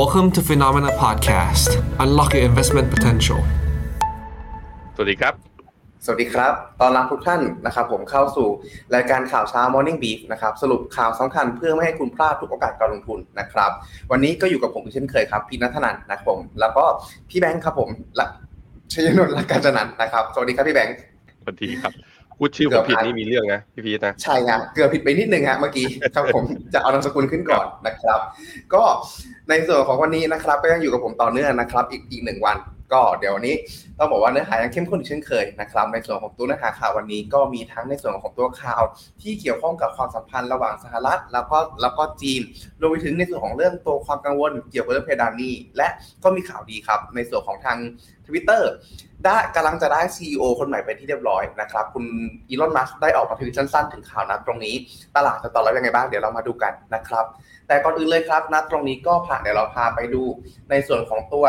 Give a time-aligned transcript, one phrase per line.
[0.00, 1.70] Welcome to Phenomena Podcast.
[2.04, 3.40] Unlock your investment potential.
[4.96, 5.34] สวัสดีครับ
[6.04, 8.48] สวัสดีครับ ตอนรับทุกท่านนะครับผมเข้าสู่
[8.94, 13.70] รายการข่าวเช้า Morning Beef นะครับสรุปข่าวสำคัญเพื่อไม่ให้คุณพลาดทุกโอกาสการลงทุนนะครับ
[14.10, 16.84] วันนี้ก็อยู่กับผมเช่นเคยครับ พี่นัทนันนะครับผมแล้วก็
[17.28, 18.26] พี่แบงค์ครับผมและ
[18.92, 20.96] ชยนนท์ละกาญจนันท์นะครับ สวัสดีครับพี่แบงค์
[21.40, 21.92] สวัสดีครับ
[22.38, 26.44] พูดชื่อผมผิดนี่มีเรื่องนะพี่พีทนะใช่ฮะเกือบผิดไปนิดนึงฮะเมื่อกี้ครับผม
[26.74, 28.20] จะเอานามสกุลขึ้นก่อนนะครับ
[28.74, 28.82] ก็
[29.48, 32.56] ในส่วนของวันนี้นะครับ ก็ยังอยู่กับผมต่อเนื่องนะครับ อีกอีกหนึ่งวัน
[32.94, 33.56] ก็เดี๋ยววันนี้
[33.98, 38.82] ต้องบอกว่าเนื้อหายังเข้มข้นอีกเช่นเคยนะครับในส่วนของตัวเนื้อหาข่าววันนี้ก็มีทั้งในส่วนของตัวข่าว
[39.22, 42.40] ที่เกี่ยวข้องกับความสัมพันธ์ระหว่างสหรัฐ แล้วก็แล้วก็จีน
[42.80, 45.88] รวมไปถึงในส่วนของเรื่องตัวความกังวลเกี่ยวกับเรื่องเพดานนี้ และ
[46.22, 47.78] ก็มีข่าวดีครับ ในส่วนของทาง
[48.26, 48.62] Twitter
[49.24, 52.04] ได้กำลังจะได้ CEO คนใหม่เป็นที่เรียบร้อยนะครับคุณ
[52.48, 54.74] อีลอนมัสได้ออกมาทวิตสั้นๆ ถึงข่าวนัดตรงนี้
[55.16, 57.24] ตลาดจะตอบรับยังไงบ้างเดี๋ยวเรามาดูกันนะครับ
[57.68, 60.22] แต่ก่อนอื่นเลยครับนัดตรงนี้ก็ผ่านเดี๋ยวเราพาไปดู
[60.70, 61.44] ในส่วนของตัว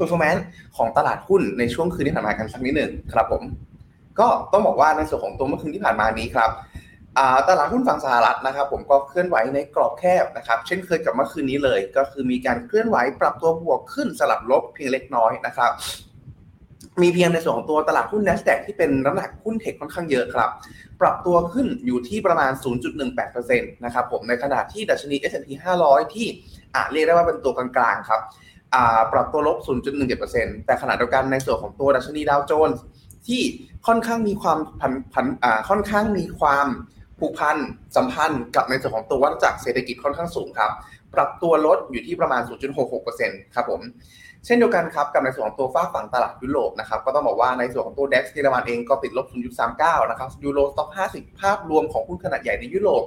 [0.00, 0.42] performance
[0.76, 3.42] ของตลาดหุ้นในช่วงคืนที่ผ่านมากันสักนิดหนึ่งครับผม
[4.20, 6.50] ก็ต้องบอกว่าในส่วนของตัวเมื่อคืนที่ผ่านมานี้ครับ
[7.48, 15.70] ตลาดหุ้นฝั่งสหรัฐนะครับ ผมก็เคลื่อนไหวในกรอบแคบนะครับ เช่นเคยกับเมื่อคืนนี้เลย ก็คือมีการเคลื่อนไหวปรับตัวบวกขึ้นสลับลบเพียงเล็กน้อยนะครับ
[17.02, 20.50] มีเพียงในส่วนของตัวตลาดหุ้น NASDAQ ที่เป็นน้ำหนักหุ้นเทคค่อนข้างเยอะครับ
[21.00, 22.52] ปรับตัวขึ้นอยู่ที่ประมาณ
[23.16, 25.48] 0.18%นะครับผมในขณะที่ดัชนี S&P
[25.82, 26.26] 500 ที่
[26.74, 28.20] อาจเรียกได้ว่าเป็นตัวกลางๆครับ
[29.12, 29.56] ปรับตัวลบ
[30.12, 32.84] 0.17%แต่ขณะเดียวกันในส่วนของตัวดัชนีดาวโจนส์
[33.26, 33.42] ที่
[33.86, 35.26] ค่อนข้างมีความพันพัน
[35.68, 36.66] ค่อนข้างมีความ
[37.20, 37.56] ผูกพัน
[37.96, 40.70] สัมพันธ์กับในส่วนของตัววัฏจักรเศรษฐกิจค่อนข้างสูงครับ
[41.14, 42.42] ปรับตัวลดอยู่ที่ประมาณ
[42.98, 43.80] 0.66%ครับผม
[44.44, 49.26] เช่นเดียวกันครับกับในส่วนของตัวฝากฝั่งตลาดยุโรปนะครับก็ต้องบอกว่าในส่วนของตัว DAX เยอรมันเองก็ติดลบ
[49.68, 53.04] 0.39 นะครับ Euro Stoxx 50 ภาพรวมของหุ้นขนาดใหญ่ในยุโรป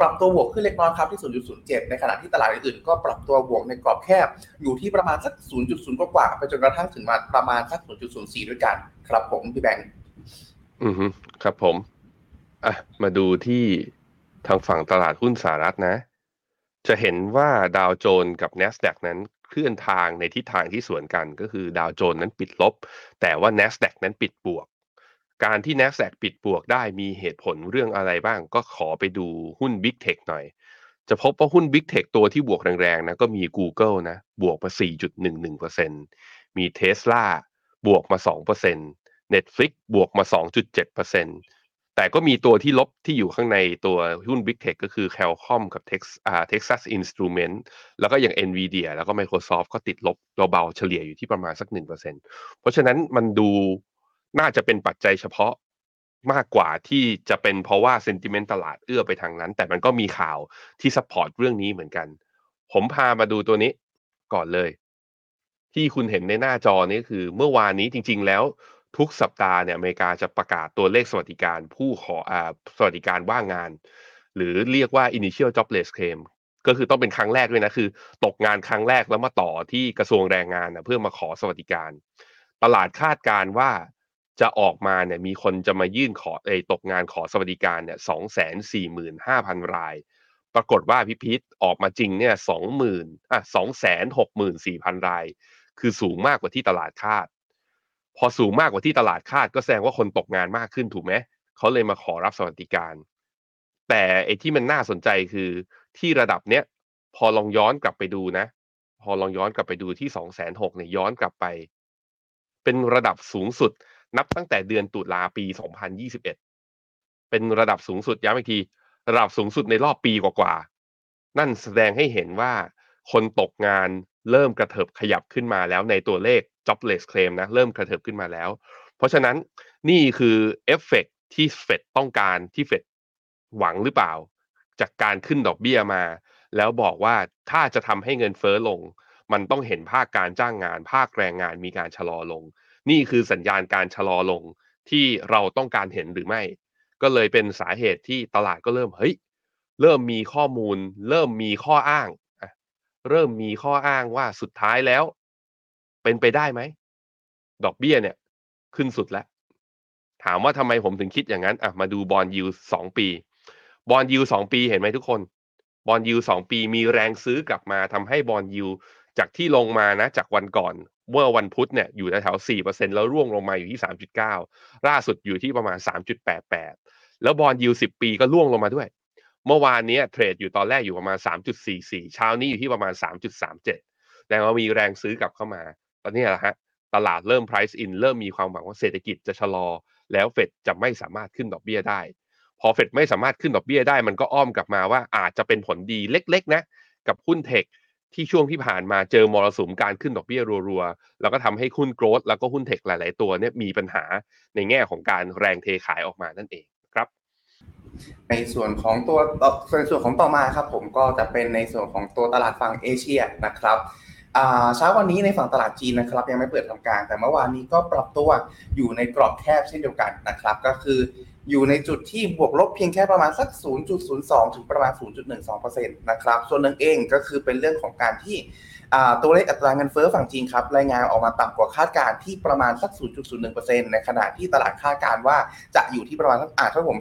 [0.00, 1.20] ปรับตัวบวกขึ้นเล็กน้อยครับที่
[1.54, 4.28] 0.07 ในขณะที่ตลาดอื่นๆ ก็ปรับตัวบวกในกรอบแคบ
[4.62, 5.32] อยู่ที่ประมาณสัก
[5.68, 7.80] 0.0 กว่าๆไปจนกระทั่งถึงมาประมาณสัก
[8.14, 8.76] 0.04 ด้วยกัน
[9.08, 9.86] ครับผมพี่แบงค์
[10.84, 11.06] อือฮึ
[11.42, 11.76] ครับผม
[12.64, 13.64] อะมาดูที่
[14.46, 15.96] ทางฝั่งตลาดหุ้นสหรัฐนะ
[16.86, 22.74] จะเห็นว่าดาวโจนส์กับ NASDAQ นั้นเคลื่อนทางในทิศทางที่สวนกันก็คือดาวโจนส์นั้นปิดลบ
[23.20, 24.66] แต่ว่า NASDAQ นั้นปิดบวก
[25.44, 29.26] การที่ NASDAQ ปิดบวกได้มีเหตุผลเรื่องอะไรบ้าง ก็ขอไปดู
[29.60, 30.44] หุ้น Big Tech หน่อย
[31.08, 34.70] จะพบว่าหุ้น Big Tech ตัวที่บวกแรงๆนะก็มี Google นะบวกมา
[35.44, 37.24] 4.11%มี Tesla
[37.86, 38.18] บวกมา
[38.76, 47.56] 2% Netflix บวกมา 2.7%แต่ก็มีตัวที่ลบที่อยู่ข้างในตัวหุ้น Big Tech ก็คือ Qualcomm กับ Tex อ่า Texas Instrument
[48.00, 50.16] แล้วก็อย่าง Nvidia แล้วก็ Microsoft ก็ติดลบ
[50.50, 51.86] เบาๆเฉลี่ยอยู่ที่ประมาณสัก 1%
[52.60, 53.50] เพราะฉะนั้นมันดู
[54.38, 55.54] น่าจะเป็นปัจจัยเฉพาะ
[56.32, 60.38] มากกว่าที่จะเป็นเพราะว่า sentiment ตลาดเอื้อไปทางนั้น แต่มันก็มีข่าว
[60.80, 62.06] ที่ support เรื่องนี้เหมือนกัน
[62.72, 63.72] ผมพามาดูตัวนี้
[64.34, 64.70] ก่อนเลย
[65.74, 68.42] ที่คุณเห็นในหน้าจอนี้คือ เมื่อวานนี้จริง ๆ แล้ว
[68.98, 73.70] ทุกสัปดาห์เนี่ยอเมริกาจะประกาศตัวเลขสวัสดิการผู้ขออ่าสวัสดิการว่างงาน
[74.36, 76.18] หรือเรียกว่า initial jobless claim
[76.66, 77.88] ก็คือต้องเป็นครั้งแรกด้วยนะคือ
[78.24, 81.90] ตกงานครั้งแรกแล้วมาต่อที่กระทรวงแรงงานนะเพื่อมาขอสวัสดิการ
[82.62, 83.70] ตลาดคาดการณ์ว่า
[84.40, 89.94] จะออกมาเนี่ยมีคนจะมายื่นขอเอยตกงานขอสวัสดิการเนี่ยสองแสนสี่หมื่นห้าพันราย
[90.54, 95.24] ปรากฏว่าพิพิธออกมาจริงเนี่ยสองหมื่นอะสองแสนหกหมื่นสี่พันราย
[95.80, 97.26] คือสูงมากกว่าที่ตลาดคาด
[98.16, 101.12] พอสูงมากกว่าที่ตลาดคาด ก็แสดงว่าคนตกงานมากขึ้นถูกไหม
[101.56, 102.94] เขาเลยมาขอรับสวัสดิการ
[103.88, 105.50] แต่ไอ้ที่มันน่าสนใจคือ
[105.98, 106.64] ที่ระดับเนี้ย
[107.16, 108.46] พอลองย้อนกลับไปดูนะ
[109.02, 111.46] พอลองย้อนกลับไปดูที่สองแสนหกเนี่ยย้อนกลับไป
[112.64, 113.72] เป็นระดับสูงสุด
[114.16, 115.44] นับตั้งแต่เดือนตุลาปี
[116.18, 118.58] 2021 เป็นระดับสูงสุดย้ำอีกที
[119.10, 122.52] ระดับสูงสุดในรอบปีกว่าๆนั่นแสดงให้เห็นว่า
[123.12, 123.88] คนตกงาน
[124.30, 128.48] เริ่มกระเถิบขยับขึ้นมาแล้วในตัวเลข jobless claim นะ เริ่มกระเถิบขึ้นมาแล้ว
[128.96, 129.36] เพราะฉะนั้น
[129.90, 130.36] นี่คือ
[130.66, 132.82] เอฟเฟกที่เฟดต้องการที่เฟด
[133.58, 134.12] หวังหรือเปล่า
[134.80, 136.02] จากการขึ้นดอกเบี้ยมา
[136.56, 137.16] แล้วบอกว่า
[137.50, 138.80] ถ้าจะทำให้เงินเฟ้อลง
[139.32, 142.42] มันต้องเห็นภาคการจ้างงาน ภาคแรงงานมีการชะลอลง
[142.90, 144.42] นี่คือสัญญาณการชะลอลง
[144.90, 146.42] ที่เราต้องการเห็นหรือไม่
[147.02, 149.14] ก็เลยเป็นสาเหตุที่ตลาดก็เริ่มเฮ้ย
[149.80, 152.08] เริ่มมีข้อมูล เริ่มมีข้ออ้าง
[153.10, 155.02] เริ่มมีข้ออ้างว่าสุดท้ายแล้ว
[156.02, 156.60] เป็นไปได้ไหม
[157.64, 158.16] ดอกเบี้ยเนี่ย
[158.76, 159.26] ขึ้นสุดแล้ว
[160.24, 163.08] ถามว่าทำไมผมถึงคิดอย่างนั้นอะมาดู bond yield สองปี
[163.90, 165.20] bond yield สองปีเห็นไหมทุกคน
[165.88, 168.66] bond yield สองปีมีแรงซื้อกลับมาทำให้ bond yield
[169.18, 170.74] จากที่ลงมานะจากวันก่อน
[171.10, 174.34] เมื่อวันพุธเนี่ยอยู่แถวสี่เปอร์เซ็นแล้วร่วงลงมาอยู่ที่สามจุดเก้า
[174.88, 176.74] ล่าสุดอยู่ที่ประมาณสามจุดแปดแปด
[177.22, 178.88] แล้วบอลยูสิบปีก็ร่วงลงมาด้วย
[179.46, 181.18] เมื่อวานนี้เทรดอยู่ตอนแรกอยู่ประมาณ
[181.66, 182.92] 3.44เช้านี้อยู่ที่ประมาณ
[183.60, 185.62] 3.37แรงว่ามีแรงซื้อกลับเข้ามา
[186.02, 186.54] ตอนนี้แหละฮะ
[186.94, 189.68] ตลาดเริ่ม price in เริ่มมีความหวังว่าเศรษฐกิจจะชะลอ
[190.12, 192.00] แล้วเฟดจะไม่สามารถขึ้นดอกเบี้ยได้
[192.60, 196.62] พอเฟดไม่สามารถขึ้นดอกเบี้ยได้ มันก็อ้อมกลับมาว่าอาจจะเป็นผลดีเล็ก ๆ นะ
[197.08, 197.64] กับหุ้นเทค
[198.14, 204.04] ที่ช่วงที่ผ่านมาเจอมรสุมการขึ้นดอกเบี้ยรัวๆ แล้วก็ทำให้หุ้นโกรดแล้วก็หุ้นเทคหลาย ๆ ตัวเนี่ยมีปัญหา
[204.54, 206.64] ในแง่ของการแรงเทขายออกมานั่นเอง
[206.94, 207.06] ครับ
[208.30, 209.18] ในส่วนของตัว
[209.78, 213.78] ในส่วนของต่อมาครับผมก็จะเป็นในส่วนของตัวตลาดฝั่งเอเชียนะครับ
[214.76, 218.28] เช้าวันนี้ในฝั่งตลาดจีนนะครับ ยังไม่เปิดทำการ แต่เมื่อวานนี้ก็ปรับตัว
[218.76, 220.98] อยู่ในกรอบแคบเช่นเดียวกันนะครับ ก็คือ
[221.50, 223.48] อยู่ในจุดที่บวกลบเพียงแค่ประมาณสัก
[224.02, 224.92] 0.02 ถึงประมาณ
[225.40, 228.36] 0.12%นะครับ ส่วนหนึ่งเองก็คือเป็นเรื่องของการที่
[229.22, 232.90] ตัวเลขอัตราเงินเฟ้อฝั่งจีนครับ รายงานออกมาต่ำกว่าคาดการที่ประมาณสัก
[233.40, 235.38] 0.01%ในขณะที่ตลาดคาดการว่า
[235.76, 236.98] จะอยู่ที่ประมาณสักอ่าครับผม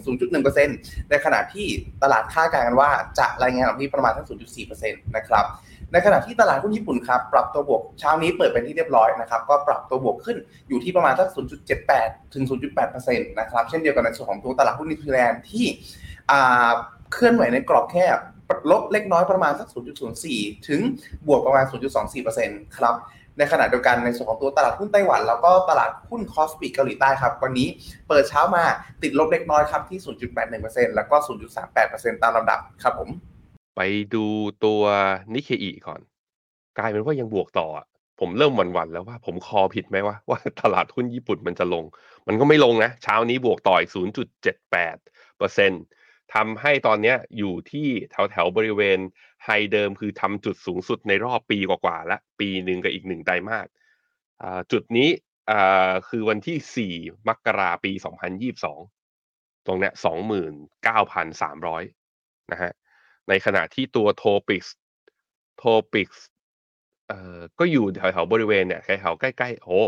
[0.54, 1.68] 0.1%ในขณะที่
[2.04, 2.90] ตลาดคาดการณ์ว่า
[3.20, 5.46] จะรายงานออกที่ประมาณสัก 0.4%นะครับ
[5.92, 10.38] ในขณะที่ตลาดหุ้นญี่ปุ่นครับปรับตัวบวกเช้านี้เปิดเป็นที่เรียบร้อยนะครับก็ปรับตัวบวกขึ้น
[10.69, 11.28] อยู่ที่ประมาณสัก
[11.81, 12.44] 0.78 ถึง
[12.89, 15.66] 0.8%นะครับเช่นเดียวกันในส่วนของตัวตลาดหุ้นนิวซีแลนด์ที่
[17.13, 18.18] เคลื่อนไหวในกรอบแคบ
[18.72, 19.68] ลบเล็กน้อยประมาณสัก
[20.18, 20.81] 0.04 ถึง
[21.28, 21.66] บวกประมาณ
[22.22, 22.95] 0.24%ครับ
[23.38, 27.68] ในขณะเดียวกันในส่วนของตัวตลาดหุ้นไต้หวัน แล้วก็ตลาดหุ้นคอสปีเกาหลีใต้ครับ วันนี้
[28.07, 28.63] เปิดเช้ามา
[29.04, 30.00] ติดลบเล็กน้อยครับที่
[30.48, 31.16] 0.81%แล้วก็
[31.69, 33.10] 0.38%ตามลำดับครับผม
[33.79, 33.81] ไป
[34.15, 34.25] ดู
[34.65, 34.81] ตัว
[35.33, 36.01] นิเคอีก่อน
[36.77, 37.68] กลายเป็นว่ายังบวกต่อ
[38.19, 41.85] ผมเริ่มหวั่นๆแล้วว่าผม call ผิดไหมว่าว่าตลาดหุ้นญี่ปุ่นมันจะลง
[42.27, 43.91] มันก็ไม่ลงนะ เช้านี้บวกต่ออีก
[44.53, 45.83] 0.78เปอร์เซ็นต์
[46.33, 49.00] ทำให้ตอนนี้อยู่ที่แถวแถวบริเวณ
[49.45, 53.68] ไฮเดิมคือทำจุดสูงสุดในรอบปีกว่าๆล้วปีหนึ่งกับอีกหนึ่งไตรมาส
[54.71, 55.09] จุดนี้
[56.09, 57.91] คือวันที่ 4 มกราปี
[59.00, 59.94] 2022 ตรงเนี้ย
[61.81, 62.71] 29,300 นะฮะ
[63.29, 64.74] ในขณะที่ตัวโทปิกส์
[65.57, 65.63] โท
[65.94, 66.24] ปิกส์
[67.07, 69.79] เอ่อก็อยู่แถวๆบริเวณเนี่ยแถวๆใกล้ๆโอ้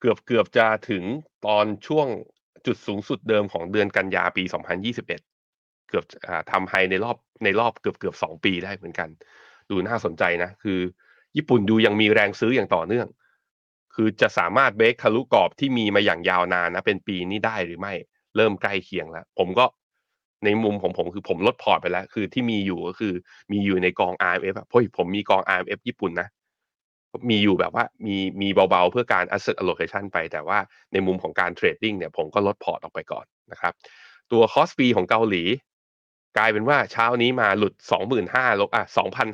[0.00, 1.04] เกือบเกือบจะถึง
[1.46, 2.06] ตอนช่วง
[2.66, 5.20] จุดสูงสุดเดิมของเดือนกันยาปี 2021
[5.88, 9.08] เกือบอ่าทำไฮในรอบในรอบเกือบเกือบสองปีได้เหมือนกัน
[9.70, 10.80] ดูน่าสนใจนะ คือ
[11.36, 13.08] ญี่ปุ่นดูยังมีแรงซื้ออย่างต่อเนื่อง
[13.94, 17.92] คือจะสามารถเบรกทะลุกรอบที่มีมาอย่างยาวนานนะ เป็นปีนี้ได้หรือไม่
[18.36, 19.66] เริ่มใกล้เคียงแล้ว ผมก็
[20.44, 23.14] ในมุมของผมคือผมลดพอร์ตไปแล้ว คือที่มีอยู่ก็คือ
[23.52, 26.28] มีอยู่ในกอง RMF อะเพราะผมมีกอง RMF ญี่ปุ่นนะ
[27.30, 30.58] มีอยู่แบบว่ามีมีเบาๆ เพื่อการ asset allocation ไป แต่ว่า
[30.92, 33.72] ในมุมของการ trading เนี่ยผมก็ลดพอร์ตออกไปก่อนนะครับ
[34.32, 35.42] ตัวคอสปีของเกาหลี
[36.38, 38.84] กลายเป็นว่าเช้านี้มาหลุด 25,000ลบอะ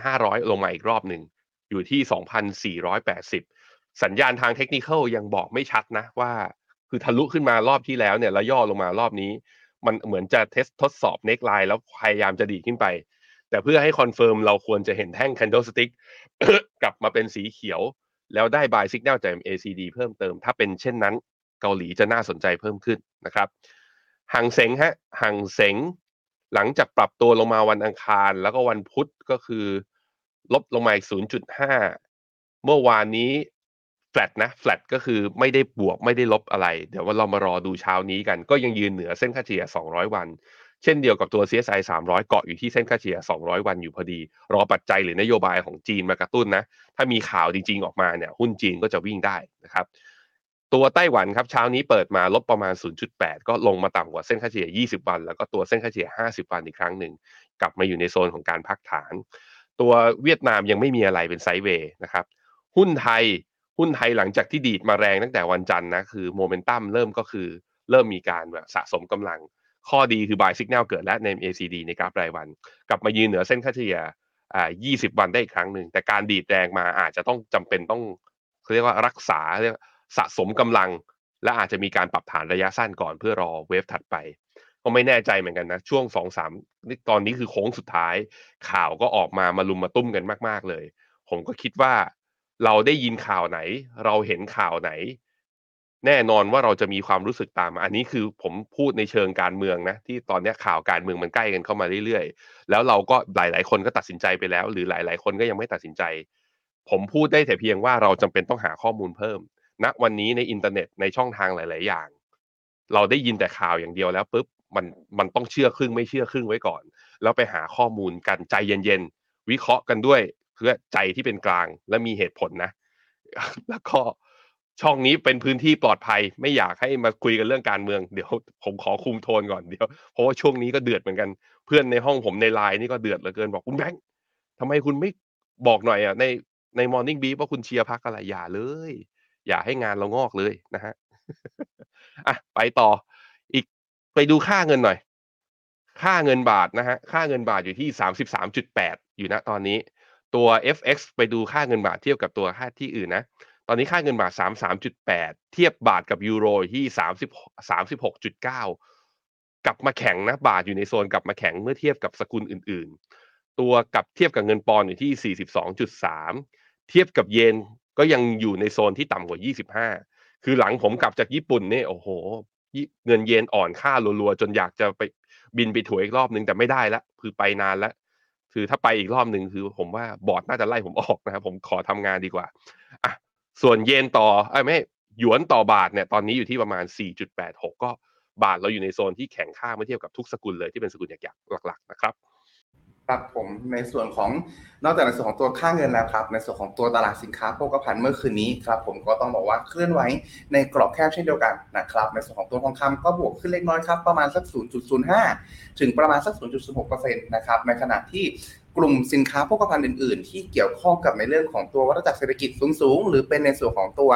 [0.03, 1.23] 2,500 ลงมาอีกรอบหนึ่ง
[1.71, 2.01] อยู่ที่
[2.91, 6.33] 2,480 สัญญาณทางเทคนิคยังบอกไม่ชัดนะว่า
[6.89, 9.31] คือทะลุขึ้นมารอบที่แล้วเนี่ยแล้วย่อลงมารอบนี้
[9.87, 12.87] มันเหมือนจะ test ทดสอบ neckline แล้วพยายามจะดีดขึ้นไป
[13.51, 15.91] แต่เพื่อให้ confirm เราควรจะเห็นแท่ง candlestick
[16.83, 17.81] กลับมาเป็นสีเขียว
[18.35, 21.15] แล้วได้ buy signal จาก MACD เพิ่มเติม ถ้าเป็นเช่นนั้น
[21.61, 23.49] เกาหลีจะน่าสนใจเพิ่มขึ้นนะครับ
[24.35, 25.77] หังเสงฮะหังเสง
[26.55, 29.67] หลังจากปรับตัวลงมาวันอังคาร แล้วก็วันพุธก็คือ
[30.53, 31.07] ลบลงมาอีก
[31.85, 33.33] 0.5 เมื่อวานนี้
[34.13, 40.29] แฟลตนะแฟลตก็คือไม่ได้บวกไม่ได้ลบอะไร เดี๋ยวว่าเรามารอดูเช้านี้กัน ก็ยังยืนเหนือเส้นค่าเฉลี่ย 200 วัน
[40.83, 44.21] เช่นเดียวกับตัว CSI 300 เกาะอยู่ที่เส้นค่าเฉลี่ย 200 วันอยู่พอดี
[44.53, 46.63] รอปัจจัยหรือนโยบายของจีนมากระตุ้นนะ
[46.97, 49.87] ถ้ามีข่าวจริงๆออกมาเนี่ยหุ้นจีนก็จะวิ่งได้นะครับ
[50.75, 52.75] ตัวไต้หวันครับเช้านี้เปิดมาลบประมาณ
[53.11, 57.13] 0.8 ก็ลงมาต่ำกว่าเส้นค่าเฉลี่ย 20 วัน แล้วก็ตัวเส้นค่าเฉลี่ย 50 วันอีกครั้งหนึ่ง
[57.61, 59.13] กลับมาอยู่ในโซนของการพักฐาน
[59.81, 59.93] ตัว
[60.23, 62.25] เวียดนามยังไม่มีอะไรเป็นไซด์เวย์นะครับ
[62.77, 63.25] หุ้นไทย
[63.79, 67.49] หุ้นไทยหลังจากที่ดีดมาแรงตั้งแต่วันจันทร์นะคือโมเมนตัมเริ่มก็คือ
[67.91, 69.41] เริ่มมีการแบบสะสมกำลัง
[69.89, 72.49] ข้อดีคือบายสัญญาณเกิดและใน ACD ในกราฟรายวัน
[72.89, 73.99] กลับมายืนเหนือเส้นค่าเฉลี่ย
[74.55, 78.03] อ่า20 วันได้อีกครั้งหนึ่ง แต่การดีดแรงมาอาจจะต้องจำเป็นต้อง
[78.73, 79.75] เรียกว่ารักษาเรียก
[80.17, 80.91] สะสมกำลัง
[81.45, 84.17] และอาจจะมีการปรับฐานระยะสั้นก่อนเพื่อรอเวฟถัดไป
[84.83, 86.51] ก็ไม่แน่ใจเหมือนกันนะ ช่วงสองสาม
[86.89, 88.15] นี่ตอนนี้คือโค้งสุดท้าย
[88.71, 90.85] ข่าวก็ออกมามาลุมมาตุ้มกันมาก ๆเลย
[91.29, 91.95] ผมก็คิดว่า
[92.65, 93.59] เราได้ยินข่าวไหน
[94.05, 94.91] เราเห็นข่าวไหน
[96.07, 106.03] แน่นอนว่าเราจะมีความรู้สึกตาม อันนี้คือผมพูดในเชิงการเมืองนะ ที่ตอนนี้ข่าวการเมืองมันใกล้กันเข้ามาเรื่อยๆ แล้วเราก็หลาย ๆ คนก็ตัดสินใจไปแล้ว หรือหลาย ๆ คนก็ยังไม่ตัดสินใจ
[106.91, 109.41] ผมพูดได้แต่เพียงว่าเราจำเป็นต้องหาข้อมูลเพิ่ม
[109.85, 112.09] ณวันนี้ในอินเทอร์เน็ตในช่องทางหลาย ๆ อย่าง
[112.95, 114.85] เราได้ยินแต่ข่าวอย่างเดียวแล้วปุ๊บมัน
[115.19, 116.83] มันต้องเชื่อครึ่งไม่เชื่อครึ่งไว้ก่อน
[117.23, 120.21] แล้วไปหาข้อมูลกันใจเย็นๆวิเคราะห์กันด้วย
[120.63, 122.71] เพื่อใจที่เป็นกลางและมีเหตุผลนะ
[123.71, 124.01] แล้วก็
[124.81, 128.31] ช่องนี้เป็นพื้นที่ปลอดภัย ไม่อยากให้มาคุยกันเรื่องการเมืองเดี๋ยว
[128.65, 131.29] ผมขอคุมโทนก่อนเดี๋ยวเพราะว่าช่วงนี้ก็เดือดเหมือนกัน
[131.67, 134.01] เพื่อนในห้องผมในไลน์นี่ก็เดือดเหลือเกินบอกคุณแบงค์
[134.59, 135.11] ทำไมคุณไม่
[135.67, 136.25] บอกหน่อยอะใน
[136.77, 138.93] ในมอร์นิ่งบีว่าคุณเชียร์พักอะไรอย่าเลย
[139.49, 140.95] อย่าให้งานเรางอกเลยนะฮะ
[142.27, 142.89] อะไปต่อ
[143.55, 143.65] อีก
[144.15, 144.99] ไปดูค่าเงินหน่อย
[146.03, 149.79] ค่าเงินบาทนะฮะค่าเงินบาทอยู่ที่สามสิบสามจุดแปดอยู่นะตอนนี้
[150.35, 153.25] ตัว FX ไปดูค่าเงินบาทเทียบกับตัวค่าที่อื่นนะ
[153.69, 157.31] ตอนนี้ค่าเงินบาทสามสามจุดแปดเทียบบาทกับยูโรที่สามสิบ
[157.71, 158.07] สามสิบห
[159.67, 166.33] กลับมาแข็งนะ บาทอยู่ในโซนกลับมาแข็งเมื่อเทียบกับสกุลอื่นๆ ตัวกับเทียบกับเงินปอนด์อยู่ที่สี่สิบสองจุดสาม
[166.91, 167.57] เทียบกับเยน
[167.99, 169.89] ก็ยังอยู่ในโซนที่ต่ำกว่ายี่สิบห้า
[170.45, 172.09] คือหลังผมกลับจากญี่ปุ่นเนี่ยโอ้โห
[173.07, 175.03] เงินเยนอ่อนค่ารัวๆ จนอยากจะไป
[175.59, 177.93] บินไปถัวอีกรอบนึงแต่ไม่ได้ละคือไปนานแล้ว
[178.55, 182.47] คือถ้าไปอีกรอบหนึ่งคือผมว่าบอร์ดน่าจะไล่ผมออกนะครับผมขอทำงานดีกว่า
[183.05, 183.13] อะ
[183.63, 184.77] ส่วนเยนต่อไอ้ไม่
[185.19, 186.85] หยวนต่อบาทเนี่ยตอนนี้อยู่ที่ประมาณ
[187.33, 187.91] 4.86 ก็
[188.45, 192.15] บาทเราอยู่ในโซนที่แข็งค่าเมื่อเทียบกับทุกสกุลเลยที่เป็นสกุลหญ่ๆหลักๆนะครับ
[193.13, 194.31] ครับผมในส่วนของ
[194.85, 200.01] นอกจากในส่วนของตัวค่าเงินแล้วครับ ในส่วนของตัวตลาดสินค้าโภคภัณฑ์เมื่อคืนนี้ครับผมก็ต้องบอกว่าเคลื่อนไหว
[200.53, 204.45] ในกรอบแคบเช่นเดียวกันนะครับในส่วนของตัวทองคำก็บวกขึ้นเล็กน้อยครับประมาณสัก
[205.13, 206.35] 0.05 ถึงประมาณสัก
[206.81, 208.25] 0.16%นะครับในขณะที่
[208.77, 212.51] กลุ่มสินค้าโภคภัณฑ์อื่น ๆ ที่เกี่ยวข้องกับในเรื่องของตัววัฏจักรเศรษฐกิจ
[212.81, 214.11] สูง ๆ หรือเป็นในส่วนของตัว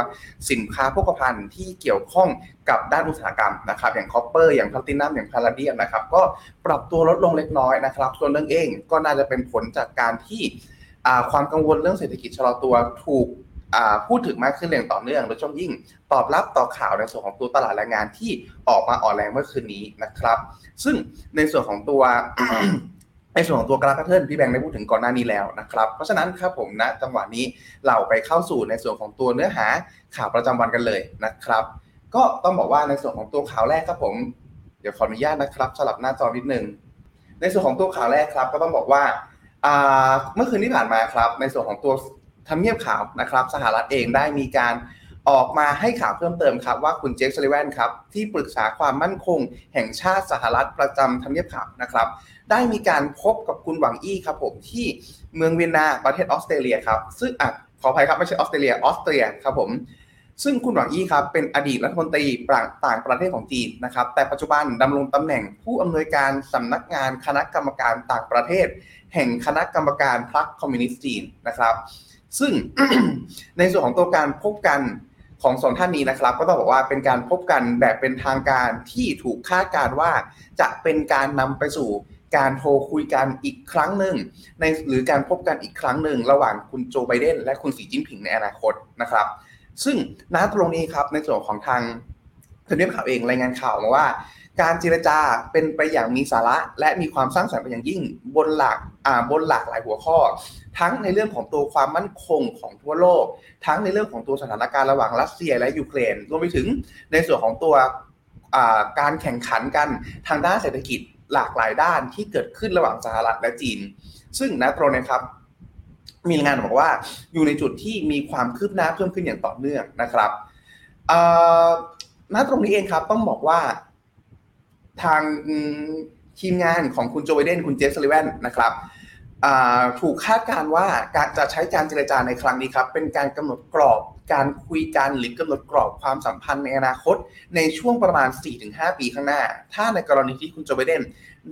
[0.51, 2.29] สินค้าโภคภัณฑ์ที่เกี่ยวข้อง
[2.69, 6.23] กับด้านอุตสาหกรรมนะครับ อย่าง copper อย่างพลาตินัมอย่างพาราเดียมนะครับ ก็
[6.67, 10.43] ปรับตัวลดลงเล็กน้อยนะครับ ส่วนหนึ่งเองก็น่าจะเป็นผลจากการที่
[11.31, 13.29] ความกังวลเรื่องเศรษฐกิจชะลอตัวถูก
[14.09, 15.73] พูดถึงมากขึ้นอย่างต่อเนื่องโดยเฉพาะยิ่ง
[16.13, 18.31] ตอบรับต่อข่าวในส่วนของตัวตลาดแรงงานที่
[18.69, 20.39] ออกมาอ่อนแรงเมื่อคืนนี้นะครับ
[20.85, 20.97] ซึ่ง
[21.37, 22.03] ในส่วนของตัว
[23.37, 27.45] ในส่วนของตัวกราฟเทิร์นพี่แบงค์ได้พูดถึงก่อนหน้านี้แล้วนะครับเพราะฉะนั้นครับผมนะจังหวะนี้
[27.87, 29.67] เราไปเข้าสู่ในส่วนของตัวเนื้อหา
[30.17, 31.65] ข่าวประจำวันกันเลยนะครับ
[32.15, 34.15] ก็ต้องบอกว่าในส่วนของตัวข่าวแรกครับผม
[34.81, 36.65] เดี๋ยวขออนุญาตนะครับ สลับหน้าจอนิดนึง
[37.41, 39.03] ในส่วนของตัวข่าวแรกครับ ก็ต้องบอกว่า
[40.35, 41.93] เมื่อคืนที่ผ่านมาครับ ในส่วนของตัว
[42.49, 44.75] ทำเนียบข่าวนะครับ สหรัฐเองได้มีการ
[45.31, 49.39] ออกมาให้ข่าวเพิ่มเติมครับว่าคุณเจคซลิแวนครับที่ปรึกษาความมั่นคง
[49.75, 52.09] แห่งชาติสหรัฐประจำทำเนียบขาวนะครับ
[52.51, 54.87] ได้มีการพบกับคุณหวังอี้ครับผมที่
[55.37, 59.71] เมืองเวียนนาประเทศออสเตรเลียครับซึ่งอะขออภัยครับไม่ใช่ออสเตรเลียออสเตรียครับผม
[60.45, 62.25] ซึ่งคุณหวังอี้ครับเป็นอดีตรัฐมนตรี
[62.87, 68.67] ต่างประเทศของจีนนะครับแต่ปัจจุบันดำรงตำแหน่งผู้อำนวยการสำนักงานคณะกรรมการต่างประเทศ
[69.15, 71.75] แห่งคณะกรรมการพรรคคอมมิวนิสต์จีนนะครับ
[72.39, 72.53] ซึ่ง
[73.59, 74.81] ในส่วนของตัวการพบกัน
[75.43, 80.11] ของสองท่านนี้นะครับ ก็ต้องบอกว่าเป็นการพบกันแบบเป็นทางการที่ถูกคาดการว่า
[80.61, 81.91] จะเป็นการนำไปสู่
[82.37, 84.17] การโทรคุยกันอีกครั้งหนึ่ง
[84.61, 89.27] ในหรือการพบกันอีกครั้งหนึ่ง ระหว่างคุณโจไบเดนและคุณสีจิ้นผิงในอนาคตนะครับ
[89.85, 89.97] ซึ่ง
[90.35, 91.83] ณตรงนี้ครับในส่วนของทาง
[92.69, 94.07] ทำเนียบข่าวเองรายงานข่าวมาว่า
[94.61, 95.19] การเจรจา
[95.53, 98.01] เป็นไปอย่างมีสาระและมีความสร้างสรรค์เป็นอย่างยิ่ง
[98.37, 98.79] บนหลัก
[99.31, 100.19] บนหลากหลายหัวข้อ
[100.79, 103.25] ทั้งในเรื่องของตัวความมั่นคงของทั่วโลก
[103.67, 106.67] ทั้งในเรื่องของตัวสถานการณ์ระหว่างรัสเซียและยูเครนรวมไปถึง
[107.13, 107.75] ในส่วนของตัว
[109.01, 109.89] การแข่งขันกัน
[110.29, 111.01] ทางด้านเศรษฐกิจ
[111.35, 113.79] หลากหลายด้านที่เกิดขึ้นระหว่างสหรัฐและจีน
[114.39, 115.23] ซึ่งนะตรงนี้ครับ
[116.29, 116.91] มีรายงานบอกว่า
[117.33, 120.31] อยู่ในจุดที่มีความคืบหน้าเพิ่มขึ้นอย่างต่อเนื่องนะครับ
[122.35, 123.61] ณตรงนี้เองครับต้องบอกว่า
[125.03, 125.21] ทาง
[126.41, 128.73] ทีมงานของคุณโจไบเดนคุณเจฟซลิเวนนะครับ
[130.01, 130.87] ถูกคาดการว่า
[131.17, 134.01] การจะใช้การเจรจาในครั้งนี้ครับ เป็นการกำหนดกรอบ
[134.33, 137.17] การคุยกันหรือกำหนดกรอบความสัมพันธ์ในอนาคต
[137.57, 138.29] ในช่วงประมาณ
[138.65, 139.43] 4-5 ปีข้างหน้า
[139.75, 141.03] ถ้าในกรณีที่คุณโจไบเดน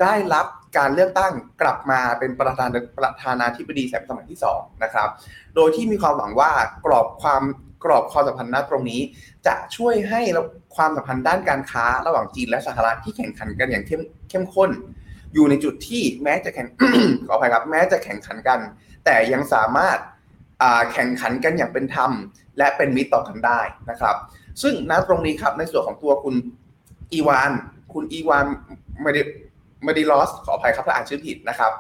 [0.02, 0.46] ได้รับ
[0.78, 1.32] การเลือกตั้ง
[1.62, 5.08] กลับมาเป็นประธานประธานาธิบดีสมัยที่2นะครับ
[5.54, 6.50] โดยที่มีความหวังว่า
[6.84, 7.42] กรอบความ
[7.84, 9.00] กรอบความสัมพันธ์ณตรงนี้
[9.46, 10.20] จะช่วยให้
[10.76, 14.70] ความสัมพันธ์ด้านการค้าระหว่างจีนและสหรัฐที่แข่งขันกันอย่างเข้มเข้มข้น
[15.34, 16.68] อยู่ในจุดที่แม้จะแข่ง
[17.26, 18.60] ขออภัยครับ แม้จะแข่งขันกัน
[19.04, 19.98] แต่ยังสามารถ
[20.92, 22.10] แข่งขันกันอย่างเป็นธรรม
[22.58, 23.60] และเป็นมิตรต่อกันได้
[23.90, 24.16] นะครับ
[24.62, 26.34] ซึ่งณตรงนี้ครับในส่วนของตัวคุณ
[27.12, 27.52] อีวาน
[27.92, 28.46] คุณอีวาน
[29.02, 29.22] ไม่ได้
[29.84, 31.72] ไม่ได้ลอสขออภัยครับถ้าอ่านชื่อผิดนะครับ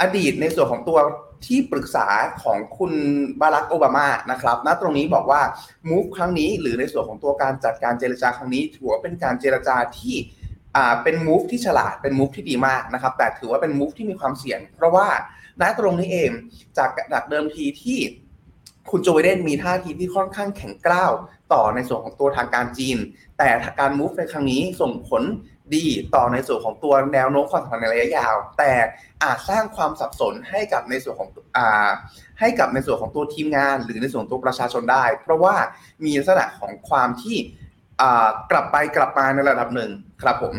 [0.00, 0.98] อดีตในส่วนของตัว
[1.46, 2.06] ที่ปรึกษา
[2.42, 2.92] ของคุณ
[3.40, 5.42] บารักโอบามานะครับณตรงนี้บอกว่า
[5.88, 10.16] มูฟครั้งนี้หรือในส่วนของตัวการจัดการเจรจาครั้งนี้ ถือว่าเป็นการเจรจาที่
[11.02, 15.08] เป็นมูฟที่ฉลาดเป็นมูฟที่ดีมากนะครับ แต่ถือว่าเป็นมูฟที่มีความเสี่ยง เพราะว่า
[15.60, 16.30] ณตรงนี้เอง
[16.78, 17.98] จากจากเดิมทีที่
[18.90, 21.12] คุณโจไบเดนมีท่าทีที่ค่อนข้างแข็งกร้าว
[21.52, 22.98] ต่อในส่วนของตัวทางการจีน
[23.38, 23.48] แต่
[23.80, 25.22] การมูฟในครั้งนี้ส่งผล
[25.74, 28.72] ดีต่อในส่วนของตัวแนวโน้มความสัมพันธ์ในระยะยาว แต่
[29.22, 31.90] อาจสร้างความสับสนให้กับในส่วนของอ่า
[32.40, 35.54] ให้กับในส่วนของตัวทีมงาน หรือในส่วนของตัวประชาชนได้ เพราะว่า
[36.04, 37.36] มีลักษณะของความที่
[38.00, 39.90] อ่ากลับไปกลับมาในระดับหนึ่ง
[40.22, 40.54] ครับผม